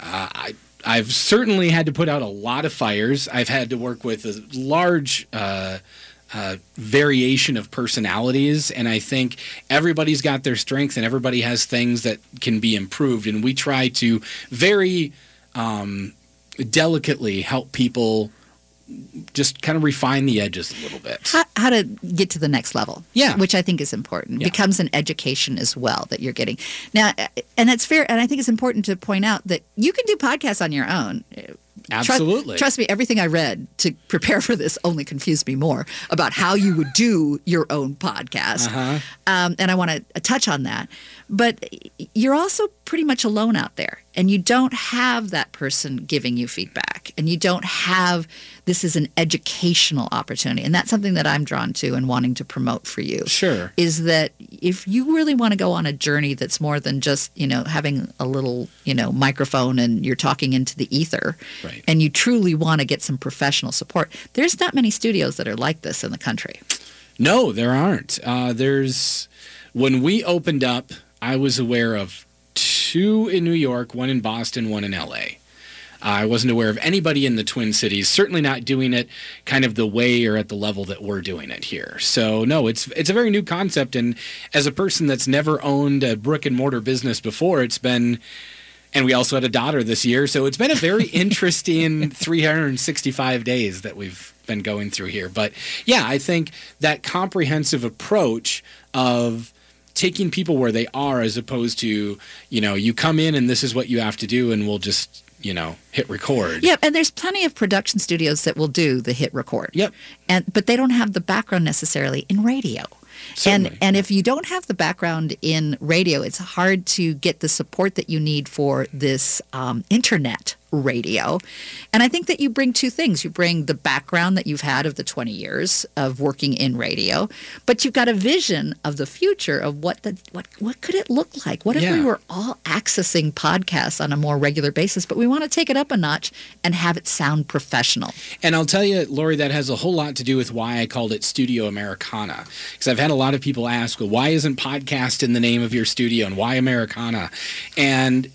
uh, 0.00 0.28
I, 0.34 0.54
I've 0.84 1.12
certainly 1.12 1.70
had 1.70 1.86
to 1.86 1.92
put 1.92 2.08
out 2.08 2.22
a 2.22 2.26
lot 2.26 2.64
of 2.64 2.72
fires. 2.72 3.28
I've 3.28 3.48
had 3.48 3.70
to 3.70 3.76
work 3.76 4.04
with 4.04 4.24
a 4.24 4.42
large 4.54 5.26
uh, 6.34 6.56
variation 6.74 7.56
of 7.56 7.70
personalities, 7.70 8.70
and 8.70 8.88
I 8.88 8.98
think 8.98 9.36
everybody's 9.70 10.20
got 10.20 10.44
their 10.44 10.56
strengths 10.56 10.96
and 10.96 11.06
everybody 11.06 11.40
has 11.40 11.64
things 11.64 12.02
that 12.02 12.18
can 12.40 12.60
be 12.60 12.76
improved. 12.76 13.26
And 13.26 13.42
we 13.42 13.54
try 13.54 13.88
to 13.88 14.20
very 14.50 15.12
um, 15.54 16.12
delicately 16.70 17.40
help 17.42 17.72
people 17.72 18.30
just 19.34 19.60
kind 19.60 19.76
of 19.76 19.82
refine 19.82 20.24
the 20.24 20.40
edges 20.40 20.72
a 20.72 20.82
little 20.82 20.98
bit. 20.98 21.20
how, 21.30 21.44
how 21.56 21.70
to 21.70 21.84
get 22.14 22.30
to 22.30 22.38
the 22.38 22.48
next 22.48 22.74
level. 22.74 23.04
Yeah. 23.12 23.36
Which 23.36 23.54
I 23.54 23.62
think 23.62 23.80
is 23.80 23.92
important. 23.92 24.40
Yeah. 24.40 24.48
Becomes 24.48 24.80
an 24.80 24.88
education 24.92 25.58
as 25.58 25.76
well 25.76 26.06
that 26.08 26.20
you're 26.20 26.32
getting. 26.32 26.58
Now, 26.94 27.12
and 27.56 27.68
it's 27.68 27.84
fair, 27.84 28.10
and 28.10 28.20
I 28.20 28.26
think 28.26 28.38
it's 28.38 28.48
important 28.48 28.84
to 28.86 28.96
point 28.96 29.24
out 29.24 29.46
that 29.46 29.62
you 29.76 29.92
can 29.92 30.04
do 30.06 30.16
podcasts 30.16 30.62
on 30.64 30.72
your 30.72 30.88
own. 30.88 31.24
Absolutely. 31.90 32.56
Trust 32.56 32.78
me, 32.78 32.86
everything 32.88 33.18
I 33.20 33.26
read 33.26 33.66
to 33.78 33.92
prepare 34.08 34.40
for 34.40 34.56
this 34.56 34.78
only 34.84 35.04
confused 35.04 35.46
me 35.46 35.54
more 35.54 35.86
about 36.10 36.32
how 36.32 36.54
you 36.54 36.76
would 36.76 36.92
do 36.92 37.40
your 37.44 37.66
own 37.70 37.94
podcast. 37.94 38.66
Uh-huh. 38.68 38.98
Um, 39.26 39.54
and 39.58 39.70
I 39.70 39.74
want 39.74 39.90
to 39.90 40.20
touch 40.20 40.48
on 40.48 40.64
that. 40.64 40.88
But 41.30 41.68
you're 42.14 42.34
also 42.34 42.68
pretty 42.88 43.04
much 43.04 43.22
alone 43.22 43.54
out 43.54 43.76
there, 43.76 44.00
and 44.14 44.30
you 44.30 44.38
don't 44.38 44.72
have 44.72 45.28
that 45.28 45.52
person 45.52 45.98
giving 45.98 46.38
you 46.38 46.48
feedback, 46.48 47.12
and 47.18 47.28
you 47.28 47.36
don't 47.36 47.64
have 47.66 48.26
this 48.64 48.82
is 48.82 48.96
an 48.96 49.08
educational 49.18 50.08
opportunity. 50.10 50.62
And 50.62 50.74
that's 50.74 50.88
something 50.88 51.12
that 51.14 51.26
I'm 51.26 51.44
drawn 51.44 51.74
to 51.74 51.94
and 51.94 52.08
wanting 52.08 52.32
to 52.34 52.44
promote 52.46 52.86
for 52.86 53.02
you. 53.02 53.26
Sure. 53.26 53.72
Is 53.76 54.04
that 54.04 54.32
if 54.38 54.88
you 54.88 55.14
really 55.14 55.34
want 55.34 55.52
to 55.52 55.56
go 55.58 55.72
on 55.72 55.84
a 55.84 55.92
journey 55.92 56.32
that's 56.34 56.60
more 56.62 56.80
than 56.80 57.00
just, 57.02 57.30
you 57.34 57.46
know, 57.46 57.64
having 57.64 58.10
a 58.18 58.26
little, 58.26 58.68
you 58.84 58.94
know, 58.94 59.12
microphone 59.12 59.78
and 59.78 60.04
you're 60.04 60.16
talking 60.16 60.54
into 60.54 60.74
the 60.76 60.88
ether, 60.96 61.36
Right. 61.62 61.82
and 61.86 62.00
you 62.02 62.08
truly 62.08 62.54
want 62.54 62.80
to 62.80 62.86
get 62.86 63.02
some 63.02 63.18
professional 63.18 63.72
support, 63.72 64.10
there's 64.32 64.58
not 64.60 64.74
many 64.74 64.90
studios 64.90 65.36
that 65.36 65.46
are 65.46 65.56
like 65.56 65.82
this 65.82 66.02
in 66.04 66.10
the 66.10 66.18
country. 66.18 66.60
No, 67.18 67.52
there 67.52 67.72
aren't. 67.72 68.18
Uh, 68.24 68.52
there's 68.54 69.28
when 69.74 70.02
we 70.02 70.24
opened 70.24 70.64
up, 70.64 70.90
I 71.20 71.36
was 71.36 71.58
aware 71.58 71.94
of 71.94 72.24
two 72.88 73.28
in 73.28 73.44
New 73.44 73.52
York, 73.52 73.94
one 73.94 74.08
in 74.08 74.20
Boston, 74.20 74.70
one 74.70 74.82
in 74.82 74.92
LA. 74.92 75.36
I 76.00 76.24
wasn't 76.24 76.52
aware 76.52 76.70
of 76.70 76.78
anybody 76.78 77.26
in 77.26 77.36
the 77.36 77.44
Twin 77.44 77.74
Cities. 77.74 78.08
Certainly 78.08 78.40
not 78.40 78.64
doing 78.64 78.94
it 78.94 79.08
kind 79.44 79.64
of 79.64 79.74
the 79.74 79.86
way 79.86 80.24
or 80.24 80.36
at 80.36 80.48
the 80.48 80.54
level 80.54 80.86
that 80.86 81.02
we're 81.02 81.20
doing 81.20 81.50
it 81.50 81.64
here. 81.64 81.98
So 81.98 82.44
no, 82.44 82.66
it's 82.66 82.86
it's 82.88 83.10
a 83.10 83.12
very 83.12 83.28
new 83.28 83.42
concept. 83.42 83.94
And 83.94 84.16
as 84.54 84.66
a 84.66 84.72
person 84.72 85.06
that's 85.06 85.28
never 85.28 85.62
owned 85.62 86.02
a 86.02 86.16
brick 86.16 86.46
and 86.46 86.56
mortar 86.56 86.80
business 86.80 87.20
before, 87.20 87.62
it's 87.62 87.78
been. 87.78 88.20
And 88.94 89.04
we 89.04 89.12
also 89.12 89.36
had 89.36 89.44
a 89.44 89.50
daughter 89.50 89.84
this 89.84 90.06
year, 90.06 90.26
so 90.26 90.46
it's 90.46 90.56
been 90.56 90.70
a 90.70 90.74
very 90.74 91.04
interesting 91.12 92.08
365 92.08 93.44
days 93.44 93.82
that 93.82 93.98
we've 93.98 94.32
been 94.46 94.60
going 94.60 94.90
through 94.90 95.08
here. 95.08 95.28
But 95.28 95.52
yeah, 95.84 96.04
I 96.06 96.16
think 96.16 96.52
that 96.80 97.02
comprehensive 97.02 97.84
approach 97.84 98.64
of 98.94 99.52
taking 99.98 100.30
people 100.30 100.56
where 100.56 100.72
they 100.72 100.86
are 100.94 101.20
as 101.20 101.36
opposed 101.36 101.78
to, 101.80 102.18
you 102.50 102.60
know, 102.60 102.74
you 102.74 102.94
come 102.94 103.18
in 103.18 103.34
and 103.34 103.50
this 103.50 103.64
is 103.64 103.74
what 103.74 103.88
you 103.88 104.00
have 104.00 104.16
to 104.18 104.26
do 104.26 104.52
and 104.52 104.66
we'll 104.66 104.78
just, 104.78 105.24
you 105.42 105.52
know, 105.52 105.76
hit 105.90 106.08
record. 106.08 106.62
Yeah, 106.62 106.76
and 106.82 106.94
there's 106.94 107.10
plenty 107.10 107.44
of 107.44 107.54
production 107.54 107.98
studios 107.98 108.44
that 108.44 108.56
will 108.56 108.68
do 108.68 109.00
the 109.00 109.12
hit 109.12 109.34
record. 109.34 109.70
Yep. 109.74 109.92
And 110.28 110.44
but 110.52 110.66
they 110.66 110.76
don't 110.76 110.90
have 110.90 111.12
the 111.12 111.20
background 111.20 111.64
necessarily 111.64 112.24
in 112.28 112.42
radio. 112.42 112.84
Certainly. 113.34 113.70
And 113.70 113.78
and 113.82 113.96
if 113.96 114.10
you 114.10 114.22
don't 114.22 114.46
have 114.46 114.66
the 114.66 114.74
background 114.74 115.36
in 115.42 115.76
radio, 115.80 116.22
it's 116.22 116.38
hard 116.38 116.86
to 116.86 117.14
get 117.14 117.40
the 117.40 117.48
support 117.48 117.96
that 117.96 118.08
you 118.08 118.20
need 118.20 118.48
for 118.48 118.86
this 118.92 119.42
um, 119.52 119.84
internet 119.90 120.54
radio. 120.70 121.38
And 121.92 122.02
I 122.02 122.08
think 122.08 122.26
that 122.26 122.40
you 122.40 122.50
bring 122.50 122.72
two 122.72 122.90
things. 122.90 123.24
You 123.24 123.30
bring 123.30 123.66
the 123.66 123.74
background 123.74 124.36
that 124.36 124.46
you've 124.46 124.60
had 124.60 124.86
of 124.86 124.96
the 124.96 125.04
20 125.04 125.30
years 125.30 125.86
of 125.96 126.20
working 126.20 126.54
in 126.54 126.76
radio, 126.76 127.28
but 127.66 127.84
you've 127.84 127.94
got 127.94 128.08
a 128.08 128.14
vision 128.14 128.74
of 128.84 128.96
the 128.96 129.06
future 129.06 129.58
of 129.58 129.82
what 129.82 130.02
the 130.02 130.18
what 130.32 130.46
what 130.58 130.80
could 130.80 130.94
it 130.94 131.08
look 131.10 131.46
like? 131.46 131.64
What 131.64 131.76
if 131.76 131.90
we 131.90 132.04
were 132.04 132.20
all 132.28 132.58
accessing 132.64 133.32
podcasts 133.32 134.02
on 134.02 134.12
a 134.12 134.16
more 134.16 134.38
regular 134.38 134.70
basis, 134.70 135.06
but 135.06 135.16
we 135.16 135.26
want 135.26 135.42
to 135.42 135.48
take 135.48 135.70
it 135.70 135.76
up 135.76 135.90
a 135.90 135.96
notch 135.96 136.32
and 136.62 136.74
have 136.74 136.96
it 136.96 137.06
sound 137.06 137.48
professional. 137.48 138.12
And 138.42 138.54
I'll 138.54 138.66
tell 138.66 138.84
you, 138.84 139.06
Lori, 139.08 139.36
that 139.36 139.50
has 139.50 139.70
a 139.70 139.76
whole 139.76 139.94
lot 139.94 140.16
to 140.16 140.24
do 140.24 140.36
with 140.36 140.52
why 140.52 140.80
I 140.80 140.86
called 140.86 141.12
it 141.12 141.24
Studio 141.24 141.66
Americana. 141.66 142.44
Because 142.72 142.88
I've 142.88 142.98
had 142.98 143.10
a 143.10 143.14
lot 143.14 143.34
of 143.34 143.40
people 143.40 143.68
ask, 143.68 144.00
well, 144.00 144.08
why 144.08 144.28
isn't 144.28 144.56
podcast 144.56 145.22
in 145.22 145.32
the 145.32 145.40
name 145.40 145.62
of 145.62 145.72
your 145.72 145.84
studio 145.84 146.26
and 146.26 146.36
why 146.36 146.54
Americana? 146.56 147.30
And 147.76 148.30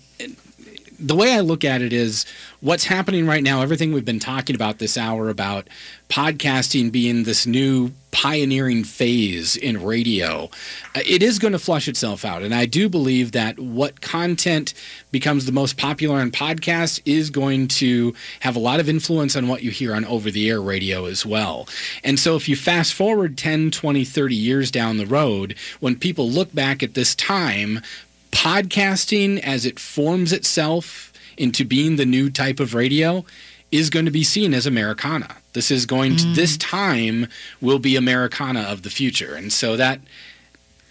the 1.04 1.14
way 1.14 1.34
I 1.34 1.40
look 1.40 1.64
at 1.64 1.82
it 1.82 1.92
is 1.92 2.24
what's 2.60 2.84
happening 2.84 3.26
right 3.26 3.42
now, 3.42 3.60
everything 3.60 3.92
we've 3.92 4.04
been 4.04 4.18
talking 4.18 4.56
about 4.56 4.78
this 4.78 4.96
hour 4.96 5.28
about 5.28 5.68
podcasting 6.08 6.90
being 6.90 7.24
this 7.24 7.46
new 7.46 7.92
pioneering 8.10 8.84
phase 8.84 9.54
in 9.56 9.84
radio, 9.84 10.48
uh, 10.94 11.00
it 11.06 11.22
is 11.22 11.38
going 11.38 11.52
to 11.52 11.58
flush 11.58 11.88
itself 11.88 12.24
out. 12.24 12.42
And 12.42 12.54
I 12.54 12.64
do 12.64 12.88
believe 12.88 13.32
that 13.32 13.58
what 13.58 14.00
content 14.00 14.72
becomes 15.10 15.44
the 15.44 15.52
most 15.52 15.76
popular 15.76 16.20
on 16.20 16.30
podcasts 16.30 17.00
is 17.04 17.28
going 17.28 17.68
to 17.68 18.14
have 18.40 18.56
a 18.56 18.60
lot 18.60 18.80
of 18.80 18.88
influence 18.88 19.36
on 19.36 19.46
what 19.46 19.62
you 19.62 19.70
hear 19.70 19.94
on 19.94 20.06
over 20.06 20.30
the 20.30 20.48
air 20.48 20.62
radio 20.62 21.04
as 21.04 21.26
well. 21.26 21.68
And 22.02 22.18
so 22.18 22.34
if 22.34 22.48
you 22.48 22.56
fast 22.56 22.94
forward 22.94 23.36
10, 23.36 23.70
20, 23.72 24.04
30 24.04 24.34
years 24.34 24.70
down 24.70 24.96
the 24.96 25.06
road, 25.06 25.54
when 25.80 25.96
people 25.96 26.30
look 26.30 26.54
back 26.54 26.82
at 26.82 26.94
this 26.94 27.14
time, 27.14 27.80
podcasting 28.34 29.38
as 29.40 29.64
it 29.64 29.78
forms 29.78 30.32
itself 30.32 31.12
into 31.38 31.64
being 31.64 31.96
the 31.96 32.04
new 32.04 32.28
type 32.28 32.60
of 32.60 32.74
radio 32.74 33.24
is 33.70 33.90
going 33.90 34.04
to 34.04 34.10
be 34.10 34.24
seen 34.24 34.52
as 34.52 34.66
Americana. 34.66 35.36
This 35.52 35.70
is 35.70 35.86
going 35.86 36.16
to, 36.16 36.24
mm. 36.24 36.34
this 36.34 36.56
time 36.56 37.28
will 37.60 37.78
be 37.78 37.96
Americana 37.96 38.62
of 38.62 38.82
the 38.82 38.90
future. 38.90 39.34
And 39.34 39.52
so 39.52 39.76
that, 39.76 40.00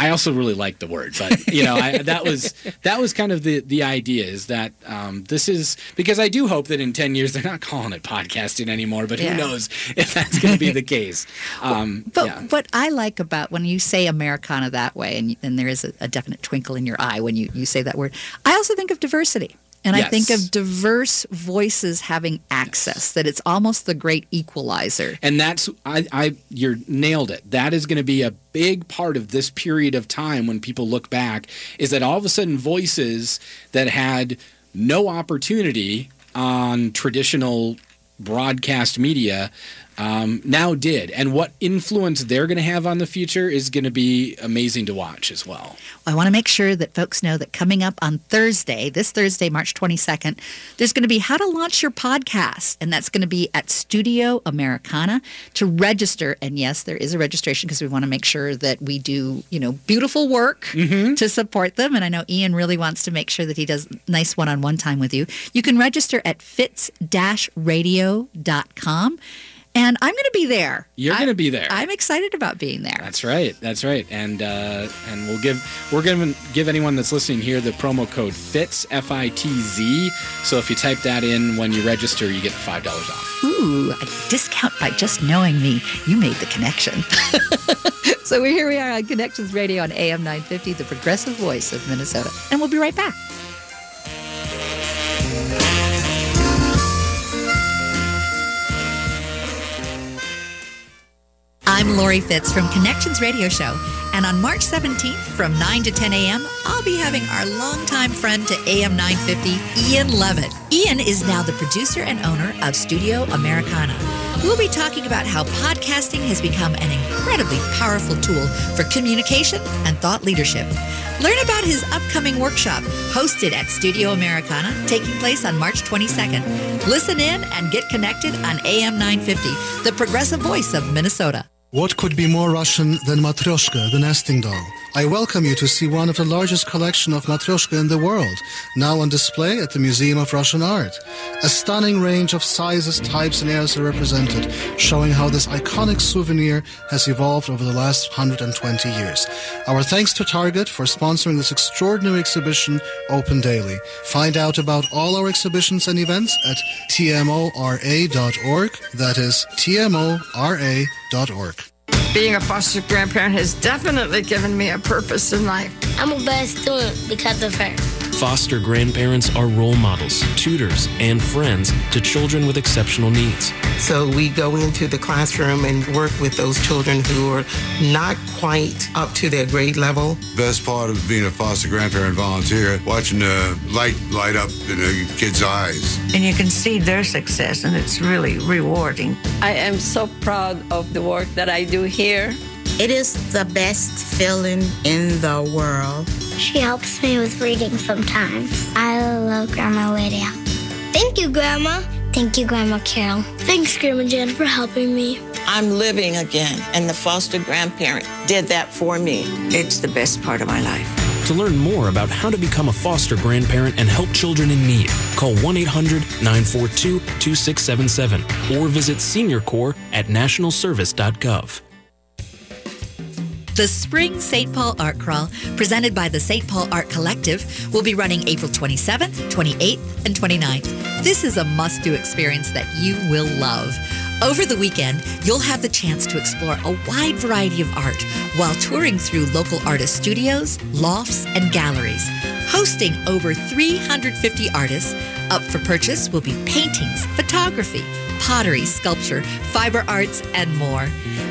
I 0.05 0.09
also 0.09 0.33
really 0.33 0.53
like 0.65 0.79
the 0.79 0.87
word, 0.87 1.15
but 1.17 1.47
you 1.47 1.63
know, 1.63 1.75
I, 1.75 1.99
that 2.03 2.23
was 2.23 2.53
that 2.81 2.99
was 2.99 3.13
kind 3.13 3.31
of 3.31 3.43
the 3.43 3.61
the 3.61 3.83
idea 3.83 4.25
is 4.25 4.47
that 4.47 4.71
um, 4.85 5.23
this 5.25 5.47
is 5.47 5.77
because 5.95 6.19
I 6.19 6.27
do 6.29 6.47
hope 6.47 6.67
that 6.67 6.79
in 6.81 6.91
ten 6.93 7.15
years 7.15 7.31
they're 7.33 7.51
not 7.53 7.61
calling 7.61 7.93
it 7.93 8.03
podcasting 8.03 8.67
anymore, 8.69 9.07
but 9.07 9.19
Yeah. 9.19 9.31
who 9.31 9.37
knows 9.37 9.69
if 9.95 10.13
that's 10.13 10.39
going 10.39 10.53
to 10.55 10.59
be 10.59 10.71
the 10.71 10.81
case. 10.97 11.25
Um, 11.61 12.03
But 12.13 12.25
yeah. 12.25 12.41
what 12.49 12.67
I 12.73 12.89
like 12.89 13.19
about 13.19 13.51
when 13.51 13.63
you 13.65 13.79
say 13.79 14.07
Americana 14.07 14.69
that 14.71 14.95
way, 14.95 15.17
and, 15.17 15.35
and 15.43 15.57
there 15.57 15.67
is 15.69 15.85
a, 15.85 15.93
a 16.01 16.07
definite 16.07 16.41
twinkle 16.43 16.75
in 16.75 16.85
your 16.85 16.97
eye 16.99 17.19
when 17.21 17.35
you, 17.35 17.49
you 17.53 17.65
say 17.65 17.81
that 17.83 17.95
word, 17.97 18.13
I 18.45 18.53
also 18.55 18.75
think 18.75 18.91
of 18.91 18.99
diversity. 18.99 19.55
And 19.85 19.95
I 19.95 20.03
think 20.03 20.29
of 20.29 20.51
diverse 20.51 21.25
voices 21.29 22.01
having 22.01 22.39
access, 22.49 23.11
that 23.13 23.27
it's 23.27 23.41
almost 23.45 23.85
the 23.85 23.93
great 23.93 24.27
equalizer. 24.31 25.17
And 25.21 25.39
that's 25.39 25.69
I, 25.85 26.07
I 26.11 26.35
you're 26.49 26.77
nailed 26.87 27.31
it. 27.31 27.49
That 27.49 27.73
is 27.73 27.85
going 27.85 27.97
to 27.97 28.03
be 28.03 28.21
a 28.21 28.31
big 28.31 28.87
part 28.87 29.17
of 29.17 29.29
this 29.29 29.49
period 29.49 29.95
of 29.95 30.07
time 30.07 30.47
when 30.47 30.59
people 30.59 30.87
look 30.87 31.09
back 31.09 31.47
is 31.79 31.89
that 31.89 32.01
all 32.01 32.17
of 32.17 32.25
a 32.25 32.29
sudden 32.29 32.57
voices 32.57 33.39
that 33.71 33.87
had 33.89 34.37
no 34.73 35.07
opportunity 35.07 36.09
on 36.35 36.91
traditional 36.91 37.77
broadcast 38.19 38.97
media 38.97 39.51
um, 39.97 40.41
now 40.43 40.75
did. 40.75 41.11
And 41.11 41.33
what 41.33 41.51
influence 41.59 42.23
they're 42.23 42.47
going 42.47 42.57
to 42.57 42.63
have 42.63 42.87
on 42.87 42.97
the 42.97 43.05
future 43.05 43.49
is 43.49 43.69
going 43.69 43.83
to 43.83 43.91
be 43.91 44.35
amazing 44.41 44.85
to 44.87 44.93
watch 44.93 45.31
as 45.31 45.45
well. 45.45 45.75
I 46.05 46.15
want 46.15 46.27
to 46.27 46.31
make 46.31 46.47
sure 46.47 46.75
that 46.75 46.93
folks 46.93 47.23
know 47.23 47.37
that 47.37 47.53
coming 47.53 47.83
up 47.83 47.95
on 48.01 48.19
Thursday, 48.19 48.89
this 48.89 49.11
Thursday, 49.11 49.49
March 49.49 49.73
22nd, 49.73 50.37
there's 50.77 50.93
going 50.93 51.03
to 51.03 51.09
be 51.09 51.19
how 51.19 51.37
to 51.37 51.45
launch 51.45 51.81
your 51.81 51.91
podcast. 51.91 52.77
And 52.81 52.91
that's 52.91 53.09
going 53.09 53.21
to 53.21 53.27
be 53.27 53.49
at 53.53 53.69
Studio 53.69 54.41
Americana 54.45 55.21
to 55.53 55.65
register. 55.65 56.35
And 56.41 56.59
yes, 56.59 56.83
there 56.83 56.97
is 56.97 57.13
a 57.13 57.17
registration 57.17 57.67
because 57.67 57.81
we 57.81 57.87
want 57.87 58.03
to 58.03 58.09
make 58.09 58.25
sure 58.25 58.55
that 58.55 58.81
we 58.81 58.99
do, 58.99 59.43
you 59.49 59.59
know, 59.59 59.73
beautiful 59.73 60.27
work 60.27 60.67
to 61.15 61.29
support 61.29 61.75
them. 61.75 61.95
And 61.95 62.03
I 62.03 62.09
know 62.09 62.23
Ian 62.27 62.55
really 62.55 62.77
wants 62.77 63.03
to 63.03 63.11
make 63.11 63.29
sure 63.29 63.45
that 63.45 63.57
he 63.57 63.65
does 63.65 63.87
nice 64.07 64.35
one-on-one 64.35 64.77
time 64.77 64.99
with 64.99 65.13
you. 65.13 65.27
You 65.53 65.61
can 65.61 65.77
register 65.77 66.21
at 66.25 66.41
fitz-radio.com. 66.41 69.19
And 69.75 69.97
I'm 70.01 70.13
going 70.13 70.23
to 70.23 70.31
be 70.33 70.45
there. 70.45 70.87
You're 70.95 71.15
going 71.15 71.27
to 71.27 71.33
be 71.33 71.49
there. 71.49 71.67
I'm 71.71 71.89
excited 71.89 72.35
about 72.35 72.59
being 72.59 72.83
there. 72.83 72.97
That's 72.99 73.23
right. 73.23 73.55
That's 73.59 73.83
right. 73.83 74.05
And 74.11 74.41
uh, 74.41 74.87
and 75.09 75.27
we'll 75.27 75.41
give 75.41 75.63
we're 75.91 76.03
going 76.03 76.33
to 76.33 76.39
give 76.53 76.67
anyone 76.67 76.95
that's 76.95 77.11
listening 77.11 77.41
here 77.41 77.59
the 77.59 77.71
promo 77.71 78.09
code 78.09 78.33
FITZ 78.33 78.85
F 78.91 79.11
I 79.11 79.29
T 79.29 79.49
Z. 79.49 80.09
So 80.43 80.57
if 80.57 80.69
you 80.69 80.75
type 80.75 80.99
that 80.99 81.23
in 81.23 81.57
when 81.57 81.71
you 81.73 81.81
register, 81.85 82.29
you 82.29 82.41
get 82.41 82.51
five 82.51 82.83
dollars 82.83 83.09
off. 83.09 83.43
Ooh, 83.43 83.91
a 83.91 84.05
discount 84.29 84.73
by 84.79 84.91
just 84.91 85.23
knowing 85.23 85.59
me. 85.59 85.81
You 86.07 86.17
made 86.17 86.35
the 86.35 86.45
connection. 86.45 87.01
so 88.25 88.41
we're 88.41 88.51
here 88.51 88.69
we 88.69 88.77
are 88.77 88.91
on 88.91 89.05
Connections 89.05 89.53
Radio 89.53 89.83
on 89.83 89.91
AM 89.91 90.23
950, 90.23 90.73
the 90.73 90.83
progressive 90.83 91.35
voice 91.35 91.73
of 91.73 91.87
Minnesota. 91.89 92.29
And 92.51 92.59
we'll 92.59 92.69
be 92.69 92.77
right 92.77 92.95
back. 92.95 93.13
I'm 101.65 101.95
Lori 101.95 102.19
Fitz 102.19 102.51
from 102.51 102.67
Connections 102.69 103.21
Radio 103.21 103.47
Show. 103.47 103.73
And 104.13 104.25
on 104.25 104.41
March 104.41 104.59
17th 104.59 105.15
from 105.15 105.57
9 105.57 105.83
to 105.83 105.91
10 105.91 106.11
a.m., 106.11 106.45
I'll 106.65 106.83
be 106.83 106.97
having 106.97 107.23
our 107.29 107.45
longtime 107.57 108.11
friend 108.11 108.45
to 108.47 108.53
AM 108.67 108.97
950, 108.97 109.89
Ian 109.89 110.11
Levitt. 110.11 110.53
Ian 110.71 110.99
is 110.99 111.25
now 111.25 111.41
the 111.41 111.53
producer 111.53 112.01
and 112.01 112.23
owner 112.25 112.53
of 112.61 112.75
Studio 112.75 113.23
Americana. 113.31 113.97
We'll 114.43 114.57
be 114.57 114.67
talking 114.67 115.05
about 115.05 115.25
how 115.25 115.45
podcasting 115.45 116.27
has 116.27 116.41
become 116.41 116.75
an 116.75 116.91
incredibly 116.91 117.59
powerful 117.79 118.17
tool 118.17 118.45
for 118.75 118.83
communication 118.91 119.61
and 119.85 119.97
thought 119.99 120.23
leadership. 120.23 120.67
Learn 121.21 121.39
about 121.43 121.63
his 121.63 121.85
upcoming 121.93 122.39
workshop 122.39 122.83
hosted 123.13 123.53
at 123.53 123.67
Studio 123.67 124.09
Americana, 124.11 124.69
taking 124.85 125.13
place 125.19 125.45
on 125.45 125.57
March 125.57 125.83
22nd. 125.83 126.43
Listen 126.87 127.21
in 127.21 127.41
and 127.45 127.71
get 127.71 127.87
connected 127.87 128.35
on 128.43 128.59
AM 128.65 128.99
950, 128.99 129.49
the 129.89 129.95
progressive 129.95 130.41
voice 130.41 130.73
of 130.73 130.91
Minnesota. 130.91 131.45
What 131.73 131.97
could 131.97 132.15
be 132.15 132.27
more 132.27 132.51
Russian 132.51 132.99
than 133.07 133.17
Matryoshka, 133.17 133.89
the 133.89 133.97
nesting 133.97 134.41
doll? 134.41 134.82
I 134.95 135.05
welcome 135.05 135.43
you 135.43 135.55
to 135.55 135.67
see 135.67 135.87
one 135.87 136.07
of 136.07 136.17
the 136.17 136.23
largest 136.23 136.67
collection 136.67 137.13
of 137.13 137.25
Matryoshka 137.25 137.79
in 137.79 137.87
the 137.87 137.97
world, 137.97 138.37
now 138.75 138.99
on 138.99 139.09
display 139.09 139.57
at 139.57 139.71
the 139.71 139.79
Museum 139.79 140.19
of 140.19 140.31
Russian 140.33 140.61
Art. 140.61 140.93
A 141.41 141.49
stunning 141.49 141.99
range 141.99 142.35
of 142.35 142.43
sizes, 142.43 142.99
types, 142.99 143.41
and 143.41 143.49
eras 143.49 143.75
are 143.75 143.83
represented, 143.83 144.53
showing 144.79 145.11
how 145.11 145.29
this 145.29 145.47
iconic 145.47 145.99
souvenir 145.99 146.61
has 146.91 147.07
evolved 147.07 147.49
over 147.49 147.63
the 147.63 147.73
last 147.73 148.11
120 148.11 148.89
years. 148.89 149.25
Our 149.65 149.81
thanks 149.81 150.13
to 150.13 150.23
Target 150.25 150.69
for 150.69 150.85
sponsoring 150.85 151.37
this 151.37 151.51
extraordinary 151.51 152.19
exhibition 152.19 152.79
open 153.09 153.41
daily. 153.41 153.79
Find 154.03 154.37
out 154.37 154.59
about 154.59 154.85
all 154.93 155.15
our 155.15 155.27
exhibitions 155.27 155.87
and 155.87 155.97
events 155.97 156.37
at 156.45 156.57
tmora.org. 156.91 158.71
That 158.93 159.17
is 159.17 159.47
tmora.org. 159.55 160.13
Being 162.13 162.35
a 162.35 162.39
foster 162.39 162.81
grandparent 162.81 163.33
has 163.33 163.55
definitely 163.55 164.21
given 164.21 164.55
me 164.55 164.69
a 164.69 164.77
purpose 164.77 165.33
in 165.33 165.47
life. 165.47 165.73
I'm 165.99 166.11
a 166.11 166.23
bad 166.23 166.47
student 166.47 167.09
because 167.09 167.41
of 167.41 167.55
her. 167.55 167.75
Foster 168.19 168.59
grandparents 168.59 169.35
are 169.35 169.47
role 169.47 169.75
models, 169.75 170.23
tutors, 170.37 170.87
and 170.99 171.21
friends 171.21 171.73
to 171.91 171.99
children 171.99 172.47
with 172.47 172.57
exceptional 172.57 173.09
needs. 173.09 173.51
So 173.77 174.07
we 174.07 174.29
go 174.29 174.55
into 174.55 174.87
the 174.87 174.97
classroom 174.97 175.65
and 175.65 175.85
work 175.95 176.11
with 176.21 176.37
those 176.37 176.57
children 176.65 177.03
who 177.03 177.31
are 177.33 177.43
not 177.81 178.15
quite 178.39 178.89
up 178.95 179.13
to 179.15 179.29
their 179.29 179.45
grade 179.45 179.75
level. 179.75 180.15
Best 180.37 180.65
part 180.65 180.89
of 180.89 181.05
being 181.09 181.25
a 181.25 181.31
foster 181.31 181.67
grandparent 181.67 182.15
volunteer, 182.15 182.79
watching 182.85 183.19
the 183.19 183.59
light 183.71 183.95
light 184.11 184.35
up 184.35 184.49
in 184.69 184.77
the 184.79 185.13
kids' 185.17 185.43
eyes. 185.43 185.97
And 186.13 186.23
you 186.23 186.33
can 186.33 186.47
see 186.47 186.79
their 186.79 187.03
success, 187.03 187.65
and 187.65 187.75
it's 187.75 187.99
really 187.99 188.37
rewarding. 188.39 189.17
I 189.41 189.51
am 189.51 189.79
so 189.79 190.07
proud 190.21 190.63
of 190.71 190.93
the 190.93 191.01
work 191.01 191.27
that 191.35 191.49
I 191.49 191.65
do 191.65 191.83
here. 191.83 192.33
It 192.79 192.89
is 192.89 193.13
the 193.31 193.45
best 193.45 193.91
feeling 193.91 194.63
in 194.83 195.21
the 195.21 195.43
world. 195.55 196.09
She 196.39 196.57
helps 196.57 197.03
me 197.03 197.19
with 197.19 197.39
reading 197.39 197.77
sometimes. 197.77 198.67
I 198.75 199.15
love 199.15 199.51
Grandma 199.51 199.93
Lydia. 199.93 200.25
Thank 200.91 201.19
you, 201.19 201.29
Grandma. 201.29 201.81
Thank 202.13 202.35
you, 202.35 202.47
Grandma 202.47 202.79
Carol. 202.79 203.21
Thanks, 203.45 203.77
Grandma 203.77 204.05
Jan, 204.05 204.29
for 204.29 204.45
helping 204.45 204.95
me. 204.95 205.19
I'm 205.45 205.69
living 205.69 206.17
again, 206.17 206.59
and 206.73 206.89
the 206.89 206.95
foster 206.95 207.37
grandparent 207.37 208.07
did 208.27 208.45
that 208.47 208.73
for 208.73 208.97
me. 208.97 209.23
It's 209.55 209.79
the 209.79 209.87
best 209.87 210.23
part 210.23 210.41
of 210.41 210.47
my 210.47 210.61
life. 210.61 210.87
To 211.27 211.35
learn 211.35 211.55
more 211.55 211.89
about 211.89 212.09
how 212.09 212.31
to 212.31 212.37
become 212.37 212.69
a 212.69 212.73
foster 212.73 213.15
grandparent 213.17 213.79
and 213.79 213.87
help 213.87 214.11
children 214.13 214.49
in 214.49 214.65
need, 214.65 214.89
call 215.15 215.35
1 215.37 215.57
800 215.57 216.01
942 216.23 216.99
2677 216.99 218.21
or 218.57 218.67
visit 218.67 218.97
SeniorCorps 218.97 219.75
at 219.93 220.07
nationalservice.gov. 220.07 221.61
The 223.55 223.67
Spring 223.67 224.19
St. 224.19 224.51
Paul 224.51 224.75
Art 224.79 224.97
Crawl, 224.97 225.29
presented 225.55 225.93
by 225.93 226.09
the 226.09 226.19
St. 226.19 226.47
Paul 226.47 226.67
Art 226.71 226.89
Collective, 226.89 227.45
will 227.71 227.83
be 227.83 227.93
running 227.93 228.27
April 228.27 228.49
27th, 228.49 229.29
28th, 229.31 230.05
and 230.07 230.15
29th. 230.15 231.03
This 231.03 231.23
is 231.23 231.37
a 231.37 231.43
must 231.43 231.83
do 231.83 231.93
experience 231.93 232.49
that 232.53 232.65
you 232.77 232.95
will 233.11 233.27
love. 233.39 233.77
Over 234.23 234.45
the 234.45 234.55
weekend, 234.55 235.03
you'll 235.25 235.39
have 235.39 235.61
the 235.61 235.67
chance 235.67 236.07
to 236.07 236.17
explore 236.17 236.57
a 236.63 236.77
wide 236.87 237.15
variety 237.15 237.61
of 237.61 237.69
art 237.75 238.01
while 238.37 238.55
touring 238.55 238.97
through 238.97 239.25
local 239.33 239.59
artist 239.67 239.97
studios, 239.97 240.63
lofts, 240.71 241.25
and 241.25 241.51
galleries. 241.51 242.07
Hosting 242.47 242.93
over 243.05 243.33
350 243.33 244.49
artists, 244.55 244.95
up 245.29 245.41
for 245.41 245.59
purchase 245.59 246.07
will 246.09 246.21
be 246.21 246.41
paintings, 246.45 247.05
photography, 247.17 247.83
pottery, 248.21 248.65
sculpture, 248.65 249.23
fiber 249.51 249.83
arts, 249.89 250.21
and 250.33 250.55
more. 250.55 250.85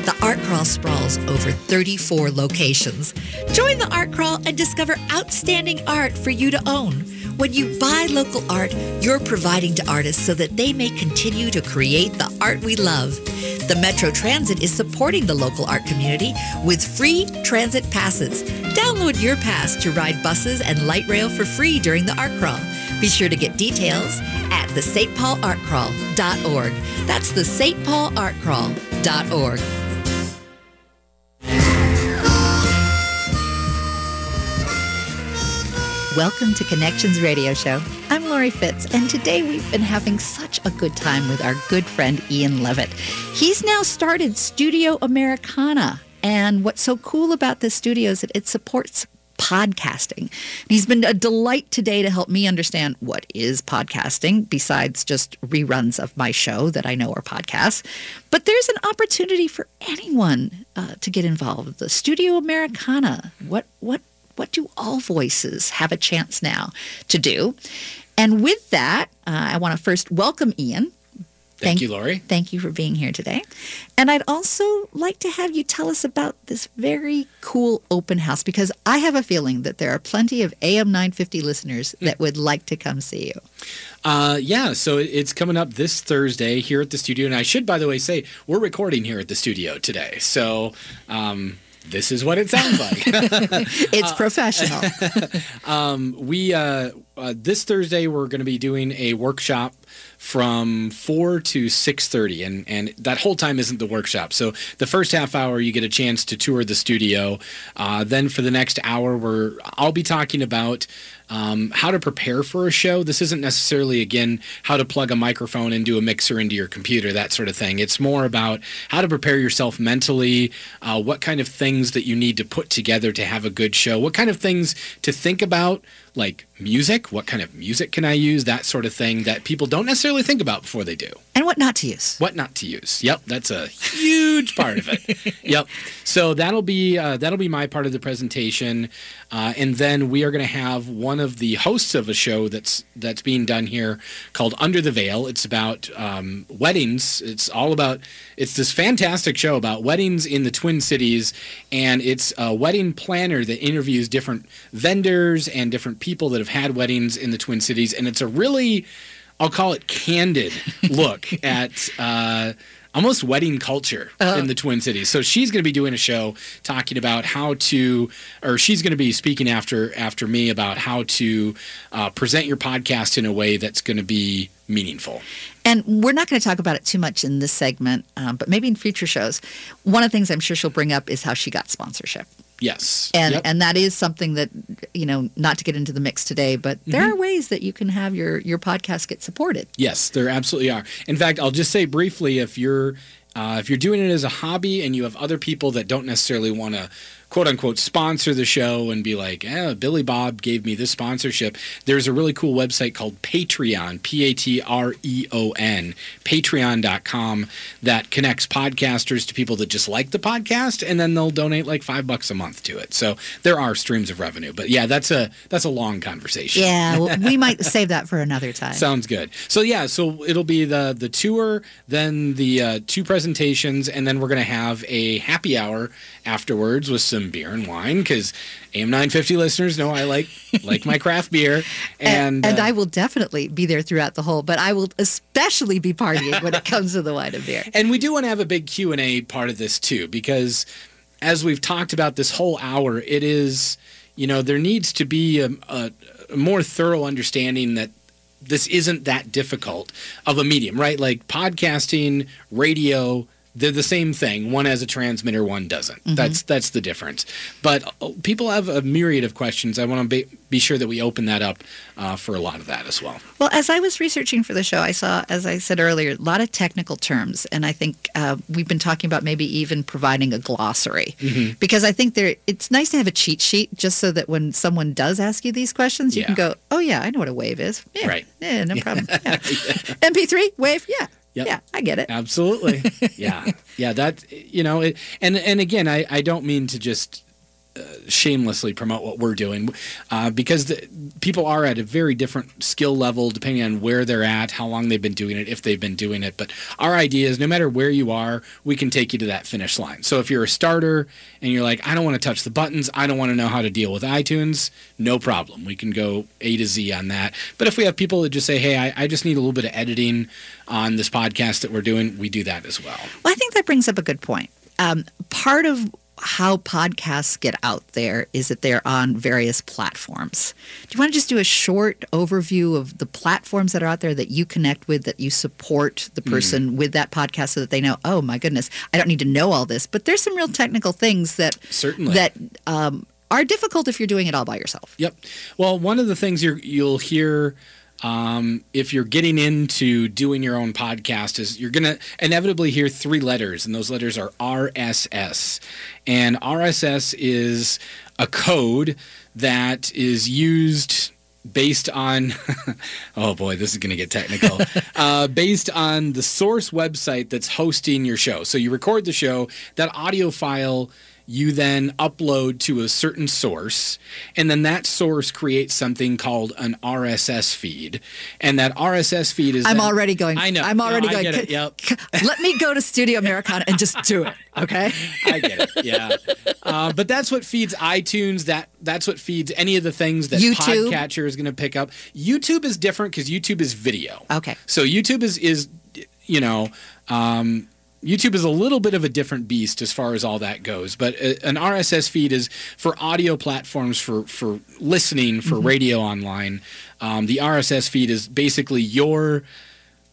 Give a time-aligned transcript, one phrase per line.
[0.05, 3.13] The Art Crawl sprawls over 34 locations.
[3.53, 7.05] Join the Art Crawl and discover outstanding art for you to own.
[7.37, 11.61] When you buy local art, you're providing to artists so that they may continue to
[11.61, 13.15] create the art we love.
[13.67, 18.43] The Metro Transit is supporting the local art community with free transit passes.
[18.75, 22.59] Download your pass to ride buses and light rail for free during the Art Crawl.
[23.01, 24.19] Be sure to get details
[24.51, 25.13] at the St.
[25.15, 26.73] Paul Art Crawl.org.
[27.05, 27.83] That's the St.
[27.83, 29.59] Paul Art Crawl.org.
[36.17, 37.81] Welcome to Connections Radio Show.
[38.11, 41.85] I'm Lori Fitz, and today we've been having such a good time with our good
[41.85, 42.93] friend Ian Levitt.
[43.33, 46.01] He's now started Studio Americana.
[46.21, 49.07] And what's so cool about this studio is that it supports
[49.39, 50.31] podcasting.
[50.69, 55.99] He's been a delight today to help me understand what is podcasting besides just reruns
[55.99, 57.83] of my show that I know are podcasts.
[58.29, 61.79] But there's an opportunity for anyone uh, to get involved.
[61.79, 63.31] The Studio Americana.
[63.47, 64.01] What what
[64.35, 66.69] what do all voices have a chance now
[67.07, 67.55] to do?
[68.17, 70.91] And with that, uh, I want to first welcome Ian.
[71.57, 72.17] Thank, you, Lori.
[72.19, 73.41] Thank you for being here today.
[73.97, 78.43] And I'd also like to have you tell us about this very cool open house
[78.43, 82.35] because I have a feeling that there are plenty of AM 950 listeners that would
[82.35, 83.41] like to come see you.
[84.03, 87.25] Uh, yeah, so it's coming up this Thursday here at the studio.
[87.25, 90.17] And I should, by the way, say we're recording here at the studio today.
[90.19, 90.73] So
[91.07, 93.03] um, this is what it sounds like.
[93.05, 94.81] it's professional.
[95.65, 99.73] um, we uh, uh, this Thursday we're going to be doing a workshop
[100.17, 104.33] from four to six thirty, and and that whole time isn't the workshop.
[104.33, 107.39] So the first half hour you get a chance to tour the studio.
[107.75, 110.87] Uh, then for the next hour, we're I'll be talking about.
[111.29, 113.03] Um, how to prepare for a show.
[113.03, 117.13] This isn't necessarily, again, how to plug a microphone into a mixer into your computer,
[117.13, 117.79] that sort of thing.
[117.79, 118.59] It's more about
[118.89, 120.51] how to prepare yourself mentally,
[120.81, 123.73] uh, what kind of things that you need to put together to have a good
[123.73, 125.83] show, what kind of things to think about,
[126.15, 129.67] like music, what kind of music can I use, that sort of thing that people
[129.67, 131.09] don't necessarily think about before they do.
[131.35, 132.17] And what not to use.
[132.19, 133.03] What not to use.
[133.03, 135.35] Yep, that's a huge part of it.
[135.43, 135.67] yep.
[136.03, 138.89] So that'll be uh, that'll be my part of the presentation,
[139.33, 142.47] uh, and then we are going to have one of the hosts of a show
[142.47, 143.99] that's that's being done here
[144.31, 145.25] called Under the Veil.
[145.25, 147.19] It's about um, weddings.
[147.19, 147.99] It's all about.
[148.37, 151.33] It's this fantastic show about weddings in the Twin Cities,
[151.71, 156.75] and it's a wedding planner that interviews different vendors and different people that have had
[156.75, 158.85] weddings in the Twin Cities, and it's a really
[159.39, 160.53] I'll call it candid
[160.91, 162.53] look at uh,
[162.93, 165.09] almost wedding culture in the Twin Cities.
[165.09, 168.09] So she's going to be doing a show talking about how to,
[168.41, 171.55] or she's going to be speaking after after me about how to
[171.91, 175.21] uh, present your podcast in a way that's going to be meaningful.
[175.65, 178.49] And we're not going to talk about it too much in this segment, um, but
[178.49, 179.41] maybe in future shows.
[179.83, 182.27] One of the things I'm sure she'll bring up is how she got sponsorship.
[182.59, 183.11] Yes.
[183.13, 183.41] And Yep.
[183.45, 184.49] and that is something that
[184.93, 187.11] you know, not to get into the mix today, but there Mhm.
[187.11, 189.67] are ways that you can have your your podcast get supported.
[189.77, 190.83] Yes, there absolutely are.
[191.07, 192.95] In fact, I'll just say briefly if you're
[193.35, 196.05] uh, if you're doing it as a hobby and you have other people that don't
[196.05, 196.87] necessarily want to
[197.33, 201.57] quote unquote sponsor the show and be like, eh, Billy Bob gave me this sponsorship.
[201.85, 207.47] There's a really cool website called Patreon, P A T R E O N, patreon.com,
[207.81, 211.81] that connects podcasters to people that just like the podcast and then they'll donate like
[211.81, 212.93] five bucks a month to it.
[212.93, 214.53] So there are streams of revenue.
[214.53, 216.61] But yeah, that's a that's a long conversation.
[216.61, 218.75] Yeah, well, we might save that for another time.
[218.75, 219.31] Sounds good.
[219.47, 224.19] So yeah, so it'll be the the tour, then the uh, two presentations, and then
[224.19, 225.89] we're gonna have a happy hour
[226.25, 228.33] afterwards with some beer and wine because
[228.73, 230.27] AM 950 listeners know I like
[230.63, 231.63] like my craft beer,
[231.99, 235.79] and, and uh, I will definitely be there throughout the whole, but I will especially
[235.79, 237.63] be partying when it comes to the wine and beer.
[237.73, 240.07] And we do want to have a big Q and A part of this too,
[240.07, 240.65] because
[241.21, 243.77] as we've talked about this whole hour, it is
[244.15, 245.91] you know there needs to be a, a,
[246.31, 247.89] a more thorough understanding that
[248.41, 249.91] this isn't that difficult
[250.25, 250.99] of a medium, right?
[250.99, 253.27] Like podcasting, radio.
[253.55, 254.51] They're the same thing.
[254.51, 256.03] One has a transmitter, one doesn't.
[256.05, 256.15] Mhm.
[256.15, 257.25] That's that's the difference.
[257.61, 259.77] But uh, people have a myriad of questions.
[259.77, 261.63] I want to be, be sure that we open that up
[261.97, 263.19] uh, for a lot of that as well.
[263.39, 266.15] Well, as I was researching for the show, I saw, as I said earlier, a
[266.15, 270.33] lot of technical terms, and I think uh, we've been talking about maybe even providing
[270.33, 271.59] a glossary Mhm.
[271.59, 274.51] because I think there it's nice to have a cheat sheet just so that when
[274.51, 277.33] someone does ask you these questions, you can go, "Oh yeah, I know what a
[277.33, 277.83] wave is.
[277.93, 278.25] Yeah, Right.
[278.41, 279.07] Yeah, no problem.
[279.25, 279.37] Yeah.
[280.01, 280.85] MP3 wave.
[280.89, 281.47] Yeah, Yep.
[281.47, 282.07] yeah, I get it.
[282.09, 282.83] Absolutely.
[283.17, 283.45] yeah.
[283.77, 283.93] Yeah.
[283.93, 287.22] That, you know, it, and, and again, I, I don't mean to just
[288.07, 289.69] shamelessly promote what we're doing
[290.11, 290.87] uh, because the,
[291.21, 294.89] people are at a very different skill level depending on where they're at, how long
[294.89, 296.35] they've been doing it, if they've been doing it.
[296.37, 299.47] But our idea is no matter where you are, we can take you to that
[299.47, 300.03] finish line.
[300.03, 301.07] So if you're a starter
[301.41, 303.47] and you're like, I don't want to touch the buttons, I don't want to know
[303.47, 304.69] how to deal with iTunes,
[304.99, 305.65] no problem.
[305.65, 307.33] We can go A to Z on that.
[307.57, 309.53] But if we have people that just say, hey, I, I just need a little
[309.53, 310.27] bit of editing
[310.67, 312.99] on this podcast that we're doing, we do that as well.
[313.23, 314.49] Well, I think that brings up a good point.
[314.79, 315.93] Um, part of
[316.23, 320.53] how podcasts get out there is that they're on various platforms.
[320.87, 323.99] Do you want to just do a short overview of the platforms that are out
[323.99, 327.71] there that you connect with, that you support the person with that podcast so that
[327.71, 330.35] they know, oh my goodness, I don't need to know all this, but there's some
[330.35, 332.13] real technical things that Certainly.
[332.13, 332.33] that
[332.67, 334.95] um, are difficult if you're doing it all by yourself.
[334.97, 335.15] Yep.
[335.57, 337.55] Well, one of the things you're, you'll hear
[338.03, 342.89] um, if you're getting into doing your own podcast, is you're going to inevitably hear
[342.89, 345.59] three letters, and those letters are RSS.
[346.05, 347.79] And RSS is
[348.19, 348.97] a code
[349.35, 351.11] that is used
[351.51, 352.33] based on
[353.17, 354.57] oh boy this is going to get technical
[354.95, 359.49] uh, based on the source website that's hosting your show so you record the show
[359.75, 360.89] that audio file
[361.25, 363.97] you then upload to a certain source
[364.35, 368.01] and then that source creates something called an rss feed
[368.41, 370.37] and that rss feed is I'm then- already going.
[370.37, 371.35] i know I'm already No, I going.
[371.35, 371.49] get it.
[371.49, 371.81] Yep.
[372.25, 374.33] Let me go to Studio Americana and just do it.
[374.55, 374.91] Okay.
[375.25, 375.69] I get it.
[375.83, 376.15] Yeah,
[376.61, 378.45] uh, but that's what feeds iTunes.
[378.45, 380.91] That that's what feeds any of the things that YouTube.
[380.91, 381.89] Podcatcher is going to pick up.
[382.15, 384.23] YouTube is different because YouTube is video.
[384.29, 384.55] Okay.
[384.67, 385.69] So YouTube is is
[386.25, 386.69] you know.
[387.09, 387.67] Um,
[388.03, 390.95] YouTube is a little bit of a different beast as far as all that goes,
[390.95, 395.65] but uh, an RSS feed is for audio platforms for for listening for Mhm.
[395.65, 396.61] radio online.
[397.01, 399.43] Um, the RSS feed is basically your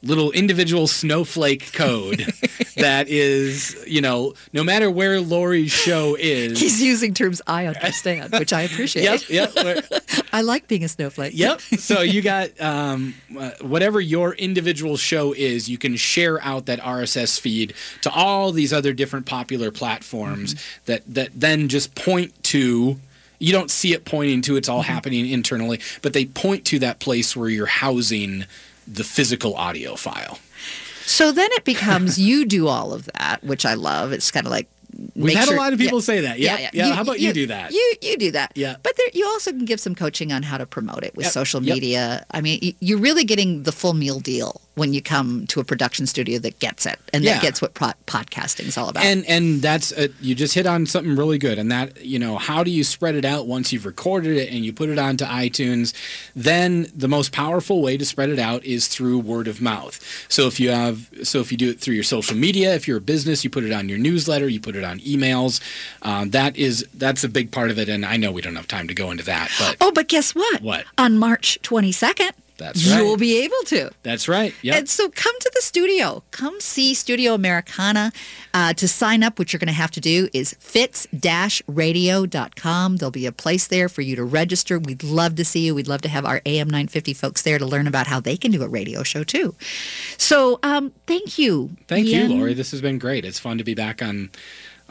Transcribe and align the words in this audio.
little 0.02 0.30
individual 0.32 0.86
snowflake 0.86 1.72
code 1.72 2.32
that 2.82 3.08
is, 3.08 3.76
you 3.86 4.00
know, 4.00 4.34
no 4.52 4.62
matter 4.64 4.90
where 4.90 5.20
Lori's 5.20 5.70
show 5.70 6.16
is. 6.18 6.58
He's 6.60 6.82
using 6.82 7.14
terms 7.14 7.42
I 7.46 7.66
understand, 7.66 8.32
which 8.32 8.52
I 8.52 8.62
appreciate. 8.62 9.30
Yep, 9.30 9.54
yep. 9.54 9.84
I 10.32 10.42
like 10.42 10.68
being 10.68 10.84
a 10.84 10.88
snowflake. 10.88 11.32
Yep. 11.34 11.60
So 11.60 12.00
you 12.00 12.22
got 12.22 12.58
um, 12.60 13.14
uh, 13.38 13.50
whatever 13.60 14.00
your 14.00 14.34
individual 14.34 14.96
show 14.96 15.32
is, 15.32 15.68
you 15.68 15.78
can 15.78 15.96
share 15.96 16.42
out 16.42 16.66
that 16.66 16.80
RSS 16.80 17.40
feed 17.40 17.74
to 18.02 18.10
all 18.10 18.52
these 18.52 18.72
other 18.72 18.92
different 18.92 19.26
popular 19.26 19.70
platforms 19.70 20.54
that 20.86 21.02
that 21.12 21.30
then 21.34 21.68
just 21.68 21.94
point 21.94 22.42
to. 22.44 22.98
You 23.42 23.52
don't 23.52 23.70
see 23.70 23.94
it 23.94 24.04
pointing 24.04 24.42
to 24.42 24.56
it's 24.56 24.68
all 24.68 24.82
happening 24.82 25.26
internally, 25.26 25.80
but 26.02 26.12
they 26.12 26.26
point 26.26 26.66
to 26.66 26.78
that 26.80 26.98
place 26.98 27.34
where 27.34 27.48
you're 27.48 27.64
housing 27.64 28.44
the 28.86 29.02
physical 29.04 29.54
audio 29.54 29.94
file. 29.96 30.38
So 31.06 31.32
then 31.32 31.48
it 31.52 31.64
becomes 31.64 32.18
you 32.18 32.44
do 32.46 32.68
all 32.68 32.92
of 32.92 33.08
that, 33.18 33.42
which 33.44 33.64
I 33.66 33.74
love. 33.74 34.12
It's 34.12 34.30
kind 34.30 34.46
of 34.46 34.50
like 34.52 34.68
We've 35.14 35.36
had 35.36 35.46
sure- 35.46 35.54
a 35.54 35.58
lot 35.58 35.72
of 35.72 35.78
people 35.78 35.98
yeah. 36.00 36.04
say 36.04 36.20
that. 36.22 36.38
Yep. 36.40 36.70
Yeah. 36.74 36.92
How 36.92 37.02
about 37.02 37.20
you 37.20 37.32
do 37.32 37.46
that? 37.46 37.70
You 37.72 37.94
you 38.02 38.16
do 38.16 38.32
that. 38.32 38.52
Yeah. 38.56 38.74
But 38.82 38.96
there, 38.96 39.06
you 39.14 39.24
also 39.26 39.50
can 39.52 39.64
give 39.64 39.78
some 39.80 39.94
coaching 39.94 40.32
on 40.32 40.42
how 40.42 40.58
to 40.58 40.66
promote 40.66 41.04
it 41.04 41.14
with 41.14 41.26
Yep. 41.26 41.32
social 41.32 41.62
Yep. 41.62 41.74
media. 41.74 42.26
I 42.32 42.40
mean, 42.40 42.74
you're 42.80 42.98
really 42.98 43.24
getting 43.24 43.62
the 43.62 43.72
full 43.72 43.94
meal 43.94 44.18
deal 44.18 44.60
when 44.76 44.94
you 44.94 45.02
come 45.02 45.46
to 45.48 45.60
a 45.60 45.64
production 45.64 46.06
studio 46.06 46.38
that 46.38 46.58
gets 46.60 46.86
it 46.86 46.98
and 47.12 47.24
Yeah. 47.24 47.34
that 47.34 47.42
gets 47.42 47.60
what 47.60 47.74
pro- 47.74 47.92
podcasting 48.06 48.66
is 48.68 48.78
all 48.78 48.88
about. 48.88 49.04
And 49.04 49.26
and 49.26 49.60
that's 49.60 49.92
a, 49.92 50.08
you 50.20 50.34
just 50.34 50.54
hit 50.54 50.64
on 50.66 50.86
something 50.86 51.16
really 51.16 51.38
good, 51.38 51.58
and 51.58 51.70
that 51.72 52.04
you 52.04 52.18
know 52.18 52.38
how 52.38 52.62
do 52.64 52.70
you 52.70 52.84
spread 52.84 53.14
it 53.14 53.24
out 53.24 53.46
once 53.46 53.72
you've 53.72 53.84
recorded 53.86 54.36
it 54.36 54.48
and 54.50 54.64
you 54.64 54.72
put 54.72 54.88
it 54.88 54.98
onto 54.98 55.24
iTunes? 55.24 55.92
Then 56.36 56.86
the 56.94 57.08
most 57.08 57.32
powerful 57.32 57.82
way 57.82 57.96
to 57.96 58.04
spread 58.06 58.30
it 58.30 58.38
out 58.38 58.64
is 58.64 58.86
through 58.88 59.18
word 59.18 59.48
of 59.48 59.60
mouth. 59.60 60.00
So 60.28 60.46
if 60.46 60.60
you 60.60 60.70
have 60.70 61.08
so 61.24 61.40
if 61.40 61.50
you 61.50 61.58
do 61.58 61.70
it 61.70 61.80
through 61.80 61.94
your 61.94 62.04
social 62.04 62.36
media, 62.36 62.74
if 62.74 62.86
you're 62.86 62.98
a 62.98 63.00
business, 63.02 63.42
you 63.44 63.50
put 63.50 63.64
it 63.64 63.72
on 63.72 63.88
your 63.88 63.98
newsletter, 63.98 64.48
you 64.48 64.60
put 64.60 64.76
it 64.76 64.84
on 64.84 65.00
emails. 65.00 65.60
Um, 66.02 66.30
that 66.30 66.56
is 66.56 66.86
that's 66.94 67.24
a 67.24 67.28
big 67.28 67.50
part 67.50 67.70
of 67.70 67.78
it, 67.78 67.88
and 67.88 68.06
I 68.06 68.16
know 68.16 68.30
we 68.32 68.40
don't 68.40 68.56
have 68.56 68.68
time 68.68 68.86
to 68.88 68.94
go 68.94 69.10
into 69.10 69.24
that, 69.24 69.50
but 69.58 69.76
oh, 69.80 69.90
but 69.92 70.08
guess 70.08 70.34
what? 70.34 70.62
What? 70.62 70.84
On 70.96 71.18
March 71.18 71.58
22nd, 71.62 72.30
That's 72.60 72.86
right. 72.86 72.98
you'll 72.98 73.16
be 73.16 73.42
able 73.42 73.56
to. 73.66 73.90
that's 74.02 74.28
right. 74.28 74.54
Yep. 74.62 74.76
And 74.76 74.88
so 74.88 75.08
come 75.08 75.34
to 75.40 75.50
the 75.54 75.62
studio. 75.62 76.22
Come 76.30 76.60
see 76.60 76.94
Studio 76.94 77.34
Americana. 77.34 78.12
Uh, 78.52 78.74
to 78.74 78.86
sign 78.86 79.22
up, 79.22 79.38
what 79.38 79.52
you're 79.52 79.58
going 79.58 79.68
to 79.68 79.72
have 79.72 79.90
to 79.92 80.00
do 80.00 80.28
is 80.34 80.54
fitz-radio.com. 80.58 82.96
There'll 82.96 83.10
be 83.10 83.26
a 83.26 83.32
place 83.32 83.66
there 83.68 83.88
for 83.88 84.02
you 84.02 84.16
to 84.16 84.24
register. 84.24 84.78
We'd 84.78 85.02
love 85.02 85.36
to 85.36 85.44
see 85.44 85.64
you. 85.66 85.74
We'd 85.74 85.88
love 85.88 86.02
to 86.02 86.08
have 86.08 86.24
our 86.26 86.42
AM 86.44 86.68
950 86.68 87.14
folks 87.14 87.40
there 87.42 87.58
to 87.58 87.64
learn 87.66 87.86
about 87.86 88.06
how 88.06 88.20
they 88.20 88.36
can 88.36 88.50
do 88.50 88.62
a 88.62 88.68
radio 88.68 89.02
show 89.02 89.24
too. 89.24 89.54
So 90.18 90.58
um, 90.62 90.92
thank 91.06 91.38
you. 91.38 91.70
Thank 91.88 92.08
Ian. 92.08 92.30
you, 92.30 92.36
Lori. 92.38 92.52
This 92.54 92.70
has 92.72 92.80
been 92.82 92.98
great. 92.98 93.24
It's 93.24 93.38
fun 93.38 93.56
to 93.58 93.64
be 93.64 93.74
back 93.74 94.02
on 94.02 94.30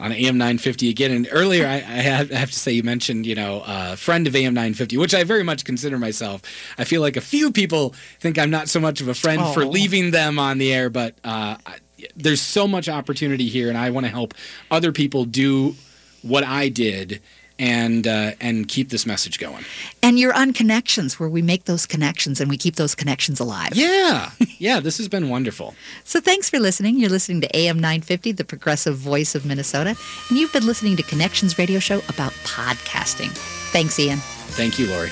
on 0.00 0.12
AM 0.12 0.38
950 0.38 0.88
again. 0.88 1.12
And 1.12 1.28
earlier, 1.30 1.66
I, 1.66 1.74
I 1.74 1.78
have 1.78 2.32
I 2.32 2.36
have 2.36 2.50
to 2.50 2.58
say, 2.58 2.72
you 2.72 2.82
mentioned, 2.82 3.26
you 3.26 3.34
know, 3.34 3.62
a 3.66 3.96
friend 3.96 4.26
of 4.26 4.34
AM 4.34 4.54
950, 4.54 4.96
which 4.96 5.14
I 5.14 5.22
very 5.24 5.42
much 5.42 5.64
consider 5.64 5.98
myself. 5.98 6.42
I 6.78 6.84
feel 6.84 7.02
like 7.02 7.16
a 7.16 7.20
few 7.20 7.52
people 7.52 7.94
think 8.18 8.38
I'm 8.38 8.50
not 8.50 8.68
so 8.68 8.80
much 8.80 9.00
of 9.00 9.08
a 9.08 9.14
friend 9.14 9.42
for 9.54 9.62
Oh. 9.62 9.68
leaving 9.68 10.10
them 10.10 10.38
on 10.38 10.58
the 10.58 10.72
air, 10.72 10.88
but 10.90 11.14
uh, 11.22 11.56
I- 11.66 11.76
there's 12.16 12.40
so 12.40 12.66
much 12.66 12.88
opportunity 12.88 13.48
here, 13.48 13.68
and 13.68 13.76
I 13.76 13.90
want 13.90 14.06
to 14.06 14.10
help 14.10 14.32
other 14.70 14.90
people 14.90 15.26
do 15.26 15.74
what 16.22 16.44
I 16.44 16.68
did 16.70 17.20
and 17.60 18.06
uh, 18.08 18.32
and 18.40 18.66
keep 18.66 18.88
this 18.88 19.06
message 19.06 19.38
going. 19.38 19.64
And 20.02 20.18
you're 20.18 20.32
on 20.32 20.52
Connections, 20.52 21.20
where 21.20 21.28
we 21.28 21.42
make 21.42 21.64
those 21.64 21.86
connections 21.86 22.40
and 22.40 22.50
we 22.50 22.56
keep 22.56 22.76
those 22.76 22.94
connections 22.94 23.38
alive. 23.38 23.70
Yeah, 23.74 24.30
yeah, 24.58 24.80
this 24.80 24.96
has 24.98 25.08
been 25.08 25.28
wonderful. 25.28 25.74
So 26.02 26.20
thanks 26.20 26.48
for 26.48 26.58
listening. 26.58 26.98
You're 26.98 27.10
listening 27.10 27.42
to 27.42 27.56
AM 27.56 27.76
950, 27.76 28.32
the 28.32 28.44
progressive 28.44 28.96
voice 28.96 29.34
of 29.34 29.44
Minnesota, 29.44 29.94
and 30.30 30.38
you've 30.38 30.52
been 30.52 30.66
listening 30.66 30.96
to 30.96 31.02
Connections 31.02 31.58
Radio 31.58 31.78
Show 31.78 31.98
about 32.08 32.32
podcasting. 32.44 33.30
Thanks, 33.72 33.98
Ian. 33.98 34.18
Thank 34.18 34.78
you, 34.78 34.88
Lori. 34.88 35.10